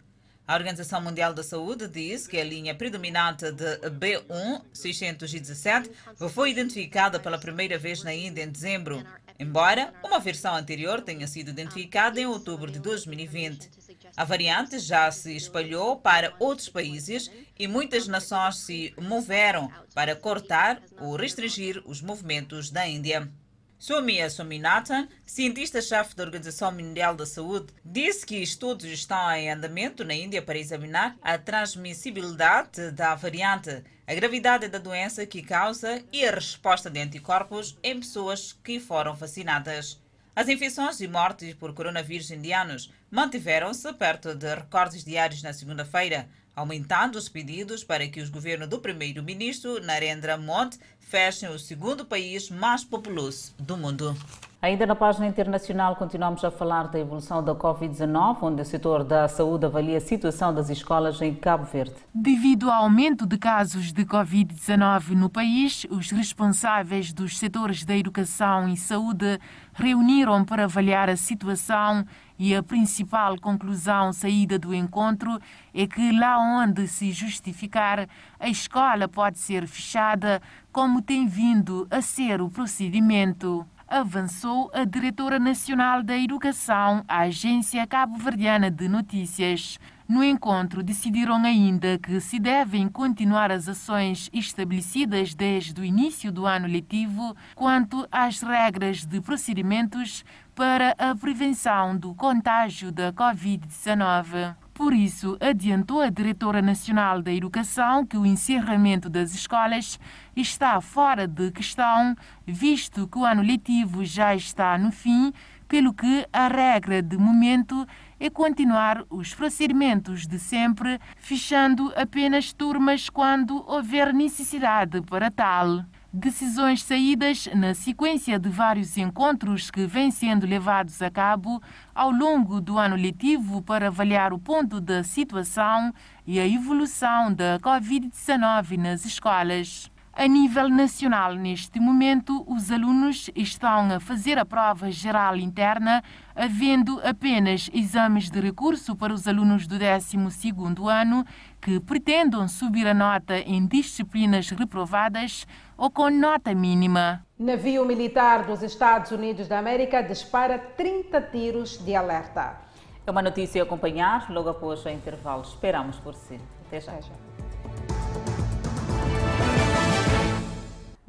[0.48, 5.90] A Organização Mundial da Saúde diz que a linha predominante de B1-617
[6.30, 9.04] foi identificada pela primeira vez na Índia em dezembro,
[9.40, 13.81] embora uma versão anterior tenha sido identificada em outubro de 2020.
[14.16, 20.82] A variante já se espalhou para outros países e muitas nações se moveram para cortar
[21.00, 23.32] ou restringir os movimentos da Índia.
[23.80, 30.14] Soumya Swaminathan, cientista-chefe da Organização Mundial da Saúde, disse que estudos estão em andamento na
[30.14, 36.32] Índia para examinar a transmissibilidade da variante, a gravidade da doença que causa e a
[36.32, 40.01] resposta de anticorpos em pessoas que foram vacinadas.
[40.34, 47.18] As infecções e mortes por coronavírus indianos mantiveram-se perto de recordes diários na segunda-feira, aumentando
[47.18, 52.84] os pedidos para que os governos do primeiro-ministro Narendra Modi fechem o segundo país mais
[52.84, 54.16] populoso do mundo.
[54.64, 59.28] Ainda na página internacional, continuamos a falar da evolução da Covid-19, onde o setor da
[59.28, 61.96] saúde avalia a situação das escolas em Cabo Verde.
[62.14, 68.70] Devido ao aumento de casos de Covid-19 no país, os responsáveis dos setores da educação
[68.70, 69.40] e saúde
[69.74, 72.06] reuniram para avaliar a situação
[72.38, 75.40] e a principal conclusão saída do encontro
[75.74, 78.08] é que lá onde se justificar,
[78.40, 80.40] a escola pode ser fechada,
[80.72, 87.86] como tem vindo a ser o procedimento avançou a diretora nacional da Educação, a Agência
[87.86, 89.78] Cabo-Verdiana de Notícias.
[90.08, 96.46] No encontro, decidiram ainda que se devem continuar as ações estabelecidas desde o início do
[96.46, 100.24] ano letivo quanto às regras de procedimentos
[100.56, 104.56] para a prevenção do contágio da Covid-19.
[104.82, 110.00] Por isso, adiantou a Diretora Nacional da Educação que o encerramento das escolas
[110.36, 112.16] está fora de questão,
[112.48, 115.32] visto que o ano letivo já está no fim,
[115.68, 117.86] pelo que a regra de momento
[118.20, 125.86] é continuar os procedimentos de sempre, fechando apenas turmas quando houver necessidade para tal.
[126.14, 131.64] Decisões saídas na sequência de vários encontros que vêm sendo levados a cabo
[131.96, 135.94] ao longo do ano letivo para avaliar o ponto da situação
[136.28, 139.91] e a evolução da Covid-19 nas escolas.
[140.14, 146.04] A nível nacional, neste momento, os alunos estão a fazer a prova geral interna,
[146.36, 151.26] havendo apenas exames de recurso para os alunos do 12º ano
[151.62, 155.48] que pretendam subir a nota em disciplinas reprovadas
[155.78, 157.26] ou com nota mínima.
[157.40, 162.60] Navio militar dos Estados Unidos da América dispara 30 tiros de alerta.
[163.08, 165.42] É uma notícia a acompanhar logo após o intervalo.
[165.42, 166.40] Esperamos por si.
[166.68, 166.92] Até já.
[166.92, 168.51] Até já.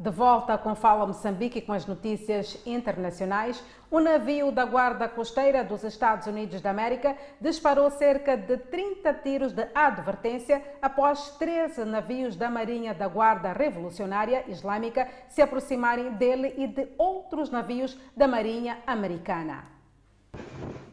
[0.03, 5.85] De volta com Fala Moçambique com as notícias internacionais, o navio da Guarda Costeira dos
[5.85, 12.51] Estados Unidos da América disparou cerca de 30 tiros de advertência após 13 navios da
[12.51, 19.82] Marinha da Guarda Revolucionária Islâmica se aproximarem dele e de outros navios da Marinha Americana.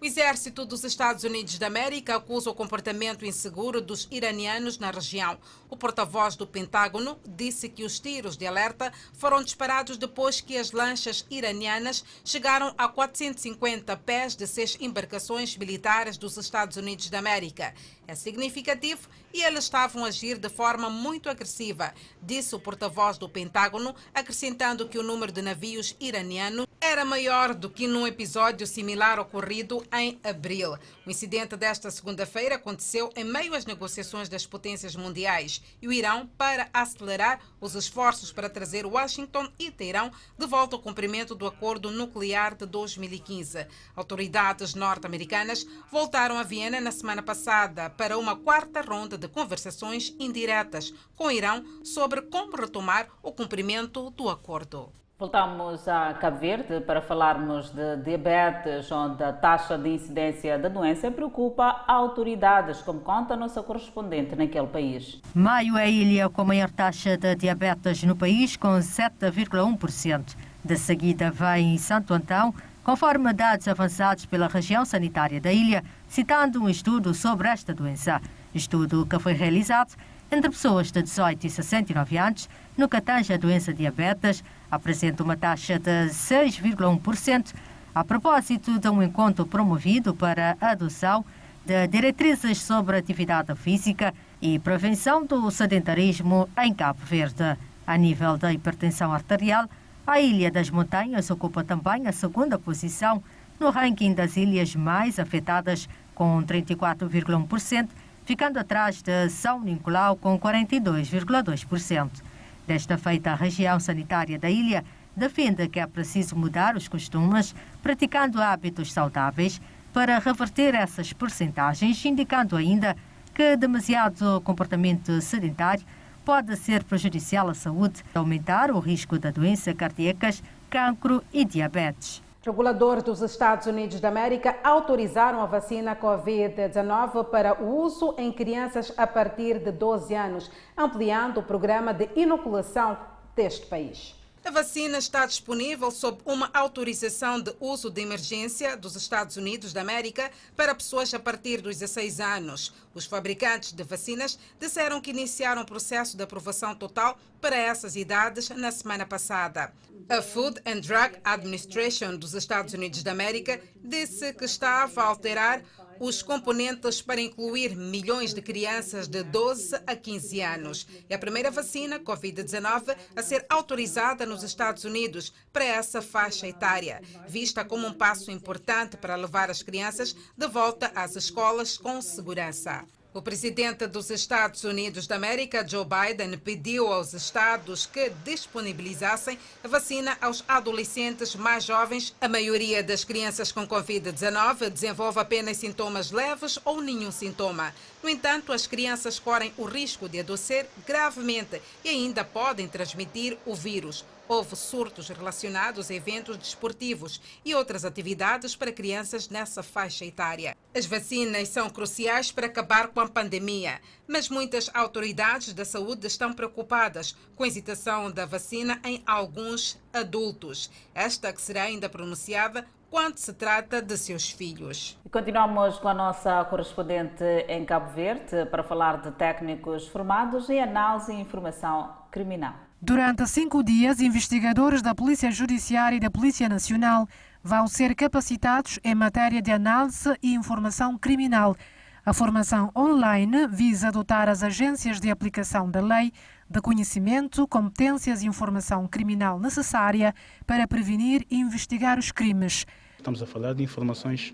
[0.02, 5.38] O exército dos Estados Unidos da América acusa o comportamento inseguro dos iranianos na região.
[5.70, 10.72] O porta-voz do Pentágono disse que os tiros de alerta foram disparados depois que as
[10.72, 17.74] lanchas iranianas chegaram a 450 pés de seis embarcações militares dos Estados Unidos da América.
[18.08, 23.30] É significativo e eles estavam a agir de forma muito agressiva, disse o porta-voz do
[23.30, 29.20] Pentágono, acrescentando que o número de navios iranianos era maior do que num episódio similar
[29.20, 30.78] ocorrido em abril.
[31.06, 36.28] O incidente desta segunda-feira aconteceu em meio às negociações das potências mundiais e o Irão
[36.38, 41.92] para acelerar os esforços para trazer Washington e Teherão de volta ao cumprimento do acordo
[41.92, 43.68] nuclear de 2015.
[43.96, 50.94] Autoridades norte-americanas voltaram a Viena na semana passada para uma quarta ronda de conversações indiretas
[51.16, 54.92] com o Irão sobre como retomar o cumprimento do acordo.
[55.20, 61.12] Voltamos a Cabo Verde para falarmos de diabetes, onde a taxa de incidência da doença
[61.12, 65.20] preocupa autoridades, como conta a nossa correspondente naquele país.
[65.36, 70.38] Maio é a ilha com a maior taxa de diabetes no país, com 7,1%.
[70.64, 76.70] De seguida vem Santo Antão, conforme dados avançados pela região sanitária da ilha, citando um
[76.70, 78.22] estudo sobre esta doença.
[78.54, 79.96] Estudo que foi realizado
[80.32, 85.36] entre pessoas de 18 e 69 anos, no que tange a doença diabetes, apresenta uma
[85.36, 87.54] taxa de 6,1%,
[87.96, 91.26] a propósito de um encontro promovido para a adoção
[91.66, 97.58] de diretrizes sobre atividade física e prevenção do sedentarismo em Cabo Verde.
[97.86, 99.68] A nível da hipertensão arterial,
[100.06, 103.24] a Ilha das Montanhas ocupa também a segunda posição
[103.60, 107.90] no ranking das ilhas mais afetadas, com 34,1%,
[108.30, 112.22] ficando atrás de São Nicolau, com 42,2%.
[112.68, 118.40] Desta feita, a região sanitária da ilha defende que é preciso mudar os costumes, praticando
[118.40, 119.60] hábitos saudáveis,
[119.92, 122.96] para reverter essas percentagens, indicando ainda
[123.34, 125.84] que demasiado comportamento sedentário
[126.24, 132.22] pode ser prejudicial à saúde, aumentar o risco da doença cardíacas, cancro e diabetes.
[132.42, 139.06] Reguladores dos Estados Unidos da América autorizaram a vacina Covid-19 para uso em crianças a
[139.06, 142.98] partir de 12 anos, ampliando o programa de inoculação
[143.36, 144.19] deste país.
[144.44, 149.82] A vacina está disponível sob uma autorização de uso de emergência dos Estados Unidos da
[149.82, 152.74] América para pessoas a partir dos 16 anos.
[152.96, 158.50] Os fabricantes de vacinas disseram que iniciaram o processo de aprovação total para essas idades
[158.50, 159.74] na semana passada.
[160.08, 165.64] A Food and Drug Administration dos Estados Unidos da América disse que estava a alterar
[166.00, 170.88] os componentes para incluir milhões de crianças de 12 a 15 anos.
[171.10, 177.02] É a primeira vacina Covid-19 a ser autorizada nos Estados Unidos para essa faixa etária,
[177.28, 182.86] vista como um passo importante para levar as crianças de volta às escolas com segurança.
[183.20, 189.68] O presidente dos Estados Unidos da América, Joe Biden, pediu aos estados que disponibilizassem a
[189.68, 192.16] vacina aos adolescentes mais jovens.
[192.22, 197.76] A maioria das crianças com Covid-19 desenvolve apenas sintomas leves ou nenhum sintoma.
[198.02, 203.54] No entanto, as crianças correm o risco de adoecer gravemente e ainda podem transmitir o
[203.54, 204.06] vírus.
[204.32, 210.56] Houve surtos relacionados a eventos desportivos e outras atividades para crianças nessa faixa etária.
[210.72, 216.32] As vacinas são cruciais para acabar com a pandemia, mas muitas autoridades da saúde estão
[216.32, 220.70] preocupadas com a hesitação da vacina em alguns adultos.
[220.94, 224.96] Esta que será ainda pronunciada quando se trata de seus filhos.
[225.12, 231.12] Continuamos com a nossa correspondente em Cabo Verde para falar de técnicos formados em análise
[231.12, 232.69] e informação criminal.
[232.82, 237.10] Durante cinco dias, investigadores da Polícia Judiciária e da Polícia Nacional
[237.44, 241.58] vão ser capacitados em matéria de análise e informação criminal.
[242.06, 246.14] A formação online visa dotar as agências de aplicação da lei
[246.50, 250.16] de conhecimento, competências e informação criminal necessária
[250.48, 252.66] para prevenir e investigar os crimes.
[252.98, 254.34] Estamos a falar de informações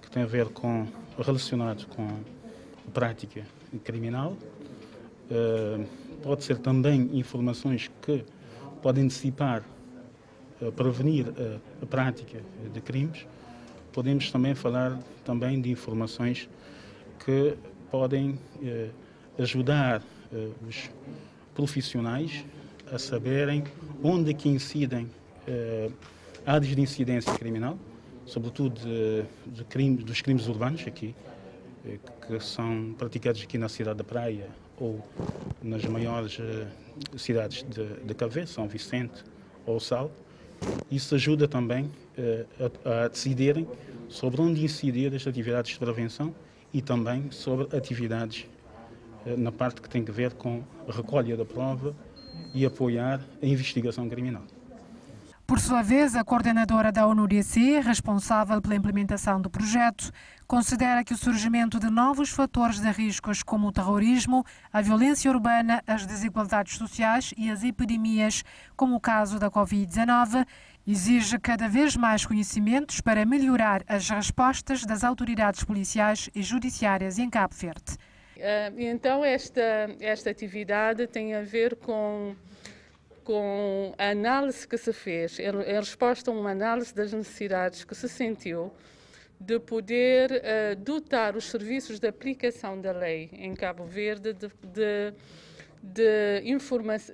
[0.00, 0.86] que têm a ver com
[1.18, 3.42] relacionados com a prática
[3.84, 4.34] criminal.
[5.30, 5.86] Uh,
[6.22, 8.24] pode ser também informações que
[8.80, 9.62] podem dissipar,
[10.60, 12.40] uh, prevenir uh, a prática
[12.72, 13.26] de crimes.
[13.92, 16.48] Podemos também falar também de informações
[17.24, 17.56] que
[17.90, 18.38] podem
[19.38, 20.02] ajudar
[20.66, 20.90] os
[21.54, 22.42] profissionais
[22.90, 23.64] a saberem
[24.02, 25.10] onde é que incidem
[26.46, 27.78] áreas de incidência criminal,
[28.26, 31.14] sobretudo de, de crime, dos crimes urbanos aqui,
[31.86, 34.48] eh, que são praticados aqui na cidade da Praia
[34.78, 35.00] ou
[35.62, 39.24] nas maiores uh, cidades de, de Cave, São Vicente
[39.66, 40.10] ou Sal.
[40.90, 43.66] Isso ajuda também uh, a, a, decidirem
[44.08, 46.34] sobre onde incidir as atividades de prevenção
[46.72, 48.46] e também sobre atividades
[49.26, 51.94] uh, na parte que tem a ver com a recolha da prova
[52.54, 54.42] e apoiar a investigação criminal.
[55.46, 60.10] Por sua vez, a coordenadora da ONU-DC, responsável pela implementação do projeto,
[60.46, 65.82] considera que o surgimento de novos fatores de riscos como o terrorismo, a violência urbana,
[65.86, 68.44] as desigualdades sociais e as epidemias,
[68.76, 70.46] como o caso da Covid-19,
[70.86, 77.28] exige cada vez mais conhecimentos para melhorar as respostas das autoridades policiais e judiciárias em
[77.28, 77.96] Cabo Verde.
[78.36, 79.60] Uh, então, esta,
[80.00, 82.34] esta atividade tem a ver com
[83.24, 88.08] com a análise que se fez, em resposta a uma análise das necessidades que se
[88.08, 88.72] sentiu
[89.38, 95.14] de poder uh, dotar os serviços de aplicação da lei em Cabo Verde de, de
[95.82, 96.40] de,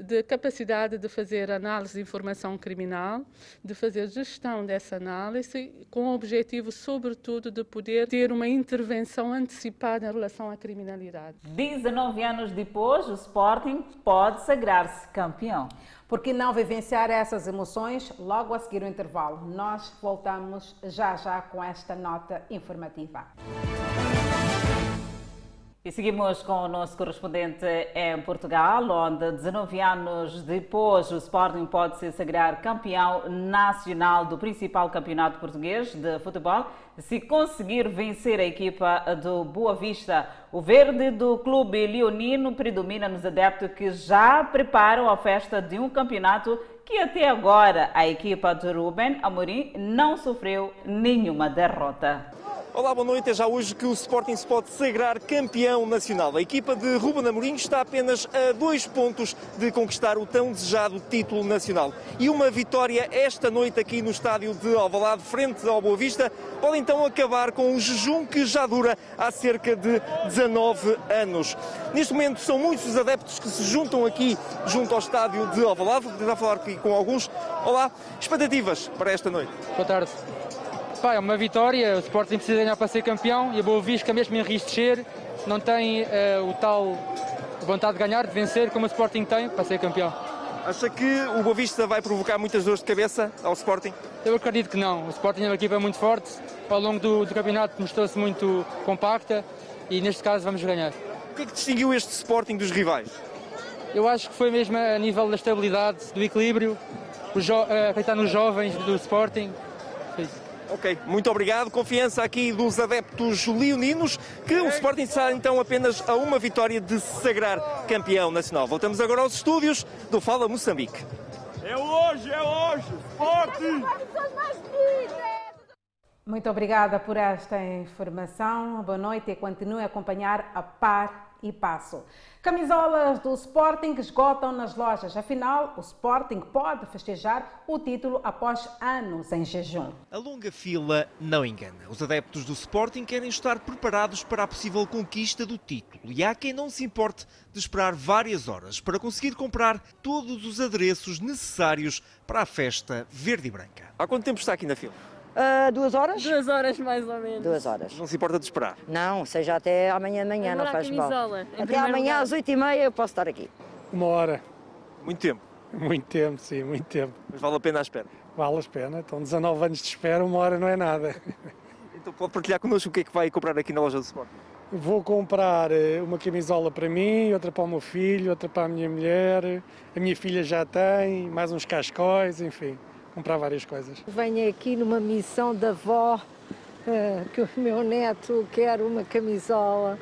[0.04, 3.22] de capacidade de fazer análise de informação criminal,
[3.64, 10.06] de fazer gestão dessa análise, com o objetivo, sobretudo, de poder ter uma intervenção antecipada
[10.06, 11.38] em relação à criminalidade.
[11.44, 15.68] 19 anos depois, o Sporting pode sagrar-se campeão.
[16.09, 19.46] Por que não vivenciar essas emoções logo a seguir o intervalo?
[19.46, 23.26] Nós voltamos já já com esta nota informativa.
[25.89, 27.64] E seguimos com o nosso correspondente
[27.95, 34.91] em Portugal, onde 19 anos depois o Sporting pode se sagrar campeão nacional do principal
[34.91, 36.66] campeonato português de futebol,
[36.99, 40.28] se conseguir vencer a equipa do Boa Vista.
[40.53, 45.89] O verde do clube leonino predomina nos adeptos que já preparam a festa de um
[45.89, 52.26] campeonato que até agora a equipa de Ruben Amorim não sofreu nenhuma derrota.
[52.78, 53.28] Olá, boa noite.
[53.28, 56.36] É já hoje que o Sporting se pode sagrar campeão nacional.
[56.36, 61.02] A equipa de Ruben Amorim está apenas a dois pontos de conquistar o tão desejado
[61.10, 61.92] título nacional.
[62.20, 66.78] E uma vitória esta noite aqui no estádio de Alvalade, frente ao Boa Vista, pode
[66.78, 71.56] então acabar com o jejum que já dura há cerca de 19 anos.
[71.92, 76.06] Neste momento são muitos os adeptos que se juntam aqui junto ao estádio de Alvalade.
[76.06, 77.28] Vou tentar falar aqui com alguns.
[77.66, 79.50] Olá, expectativas para esta noite?
[79.74, 80.12] Boa tarde.
[81.01, 84.12] Pá, é uma vitória, o Sporting precisa ganhar para ser campeão e a Boa Vista,
[84.12, 85.07] mesmo em risco de descer,
[85.46, 86.99] não tem uh, o tal
[87.62, 90.12] vontade de ganhar, de vencer, como o Sporting tem para ser campeão.
[90.66, 93.94] Acha que o Boa Vista vai provocar muitas dores de cabeça ao Sporting?
[94.24, 95.07] Eu acredito que não.
[95.07, 96.30] O Sporting é uma equipa muito forte,
[96.68, 99.44] ao longo do, do campeonato mostrou-se muito compacta
[99.88, 100.92] e neste caso vamos ganhar.
[101.30, 103.09] O que é que distinguiu este Sporting dos rivais?
[103.94, 106.76] Eu acho que foi mesmo a nível da estabilidade, do equilíbrio,
[107.36, 109.53] eh, acreditar nos jovens do Sporting.
[110.16, 110.47] Foi isso.
[110.70, 111.70] Ok, muito obrigado.
[111.70, 117.00] Confiança aqui dos adeptos leoninos, que o Sporting está então apenas a uma vitória de
[117.00, 118.66] se sagrar campeão nacional.
[118.66, 121.04] Voltamos agora aos estúdios do Fala Moçambique.
[121.64, 123.84] É hoje, é hoje, Sporting!
[126.26, 128.82] Muito obrigada por esta informação.
[128.82, 132.03] Boa noite e continue a acompanhar a par e passo.
[132.43, 135.16] Camisolas do Sporting esgotam nas lojas.
[135.16, 139.93] Afinal, o Sporting pode festejar o título após anos em jejum.
[140.11, 141.89] A longa fila não engana.
[141.89, 146.12] Os adeptos do Sporting querem estar preparados para a possível conquista do título.
[146.12, 150.61] E há quem não se importe de esperar várias horas para conseguir comprar todos os
[150.61, 153.93] adereços necessários para a festa verde e branca.
[153.99, 155.17] Há quanto tempo está aqui na fila?
[155.39, 156.20] Uh, duas horas?
[156.20, 157.43] Duas horas mais ou menos.
[157.43, 157.97] Duas horas.
[157.97, 158.76] Não se importa de esperar?
[158.89, 161.09] Não, seja até amanhã de manhã, não faz mal.
[161.57, 162.22] Até amanhã lugar.
[162.22, 163.49] às oito e meia eu posso estar aqui.
[163.93, 164.43] Uma hora.
[165.05, 165.41] Muito tempo?
[165.72, 167.12] Muito tempo, sim, muito tempo.
[167.30, 168.07] Mas vale a pena a espera?
[168.36, 168.99] Vale a pena.
[168.99, 171.14] Estão 19 anos de espera, uma hora não é nada.
[171.95, 174.28] Então pode partilhar connosco o que é que vai comprar aqui na loja do Sport?
[174.70, 178.68] Vou comprar eh, uma camisola para mim, outra para o meu filho, outra para a
[178.68, 179.62] minha mulher.
[179.97, 182.78] A minha filha já tem, mais uns cascóis, enfim,
[183.18, 183.98] comprar várias coisas.
[184.06, 186.20] Venho aqui numa missão da avó,
[186.86, 189.98] eh, que o meu neto quer uma camisola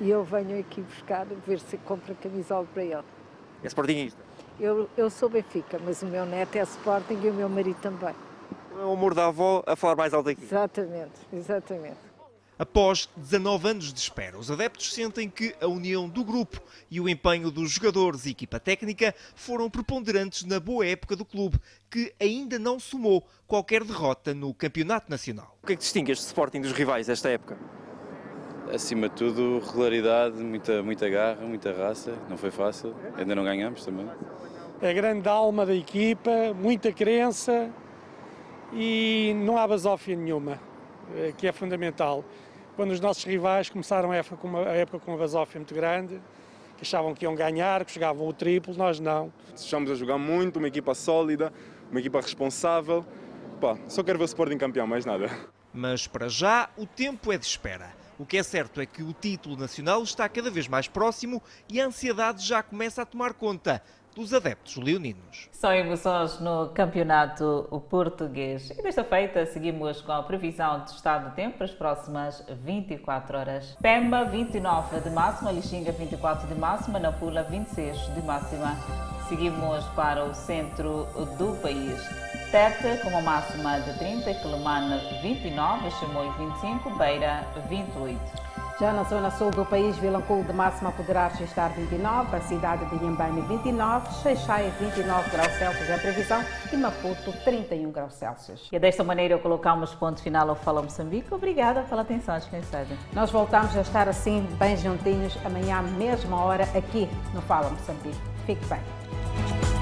[0.00, 3.04] e eu venho aqui buscar, ver se compro a camisola para ele.
[3.62, 4.20] É sportingista?
[4.58, 8.14] Eu, eu sou Benfica, mas o meu neto é Sporting e o meu marido também.
[8.78, 10.42] É o amor da avó a falar mais alto aqui.
[10.42, 12.05] Exatamente, exatamente.
[12.58, 16.58] Após 19 anos de espera, os adeptos sentem que a união do grupo
[16.90, 21.60] e o empenho dos jogadores e equipa técnica foram preponderantes na boa época do clube,
[21.90, 25.54] que ainda não somou qualquer derrota no Campeonato Nacional.
[25.62, 27.58] O que é que distingue este Sporting dos rivais desta época?
[28.72, 32.14] Acima de tudo, regularidade, muita, muita garra, muita raça.
[32.26, 34.08] Não foi fácil, ainda não ganhamos também.
[34.80, 37.70] É a grande alma da equipa, muita crença
[38.72, 40.58] e não há basófia nenhuma,
[41.14, 42.24] eh, que é fundamental
[42.76, 45.74] quando os nossos rivais começaram a época com uma, a época com uma basófia muito
[45.74, 46.20] grande,
[46.76, 49.32] que achavam que iam ganhar, que jogavam o triplo, nós não.
[49.56, 51.52] Estamos a jogar muito, uma equipa sólida,
[51.90, 53.04] uma equipa responsável.
[53.60, 55.30] Pá, só quero ver o Sporting campeão, mais nada.
[55.72, 57.90] Mas para já o tempo é de espera.
[58.18, 61.80] O que é certo é que o título nacional está cada vez mais próximo e
[61.80, 63.82] a ansiedade já começa a tomar conta
[64.16, 65.48] dos adeptos leoninos.
[65.52, 68.70] São emoções no campeonato português.
[68.70, 73.36] E desta feita seguimos com a previsão do estado do tempo para as próximas 24
[73.36, 73.76] horas.
[73.80, 78.74] Pemba 29 de máxima, Lixinga 24 de máxima, Nampula 26 de máxima.
[79.28, 81.06] Seguimos para o centro
[81.36, 82.00] do país.
[82.50, 88.45] Tete com uma máxima de 30, Quelimane 29, Chimoio 25, Beira 28.
[88.78, 92.96] Já na zona sul do país, Vilanculo de máxima poderá registrar 29, a cidade de
[92.96, 98.68] Inhambane 29, Xeixai 29 graus Celsius é a previsão e Maputo 31 graus Celsius.
[98.70, 101.32] E desta maneira colocamos ponto final ao Fala Moçambique.
[101.32, 102.94] Obrigada pela atenção dispensada.
[103.14, 108.20] Nós voltamos a estar assim bem juntinhos amanhã, mesma hora, aqui no Fala Moçambique.
[108.44, 109.75] Fique bem.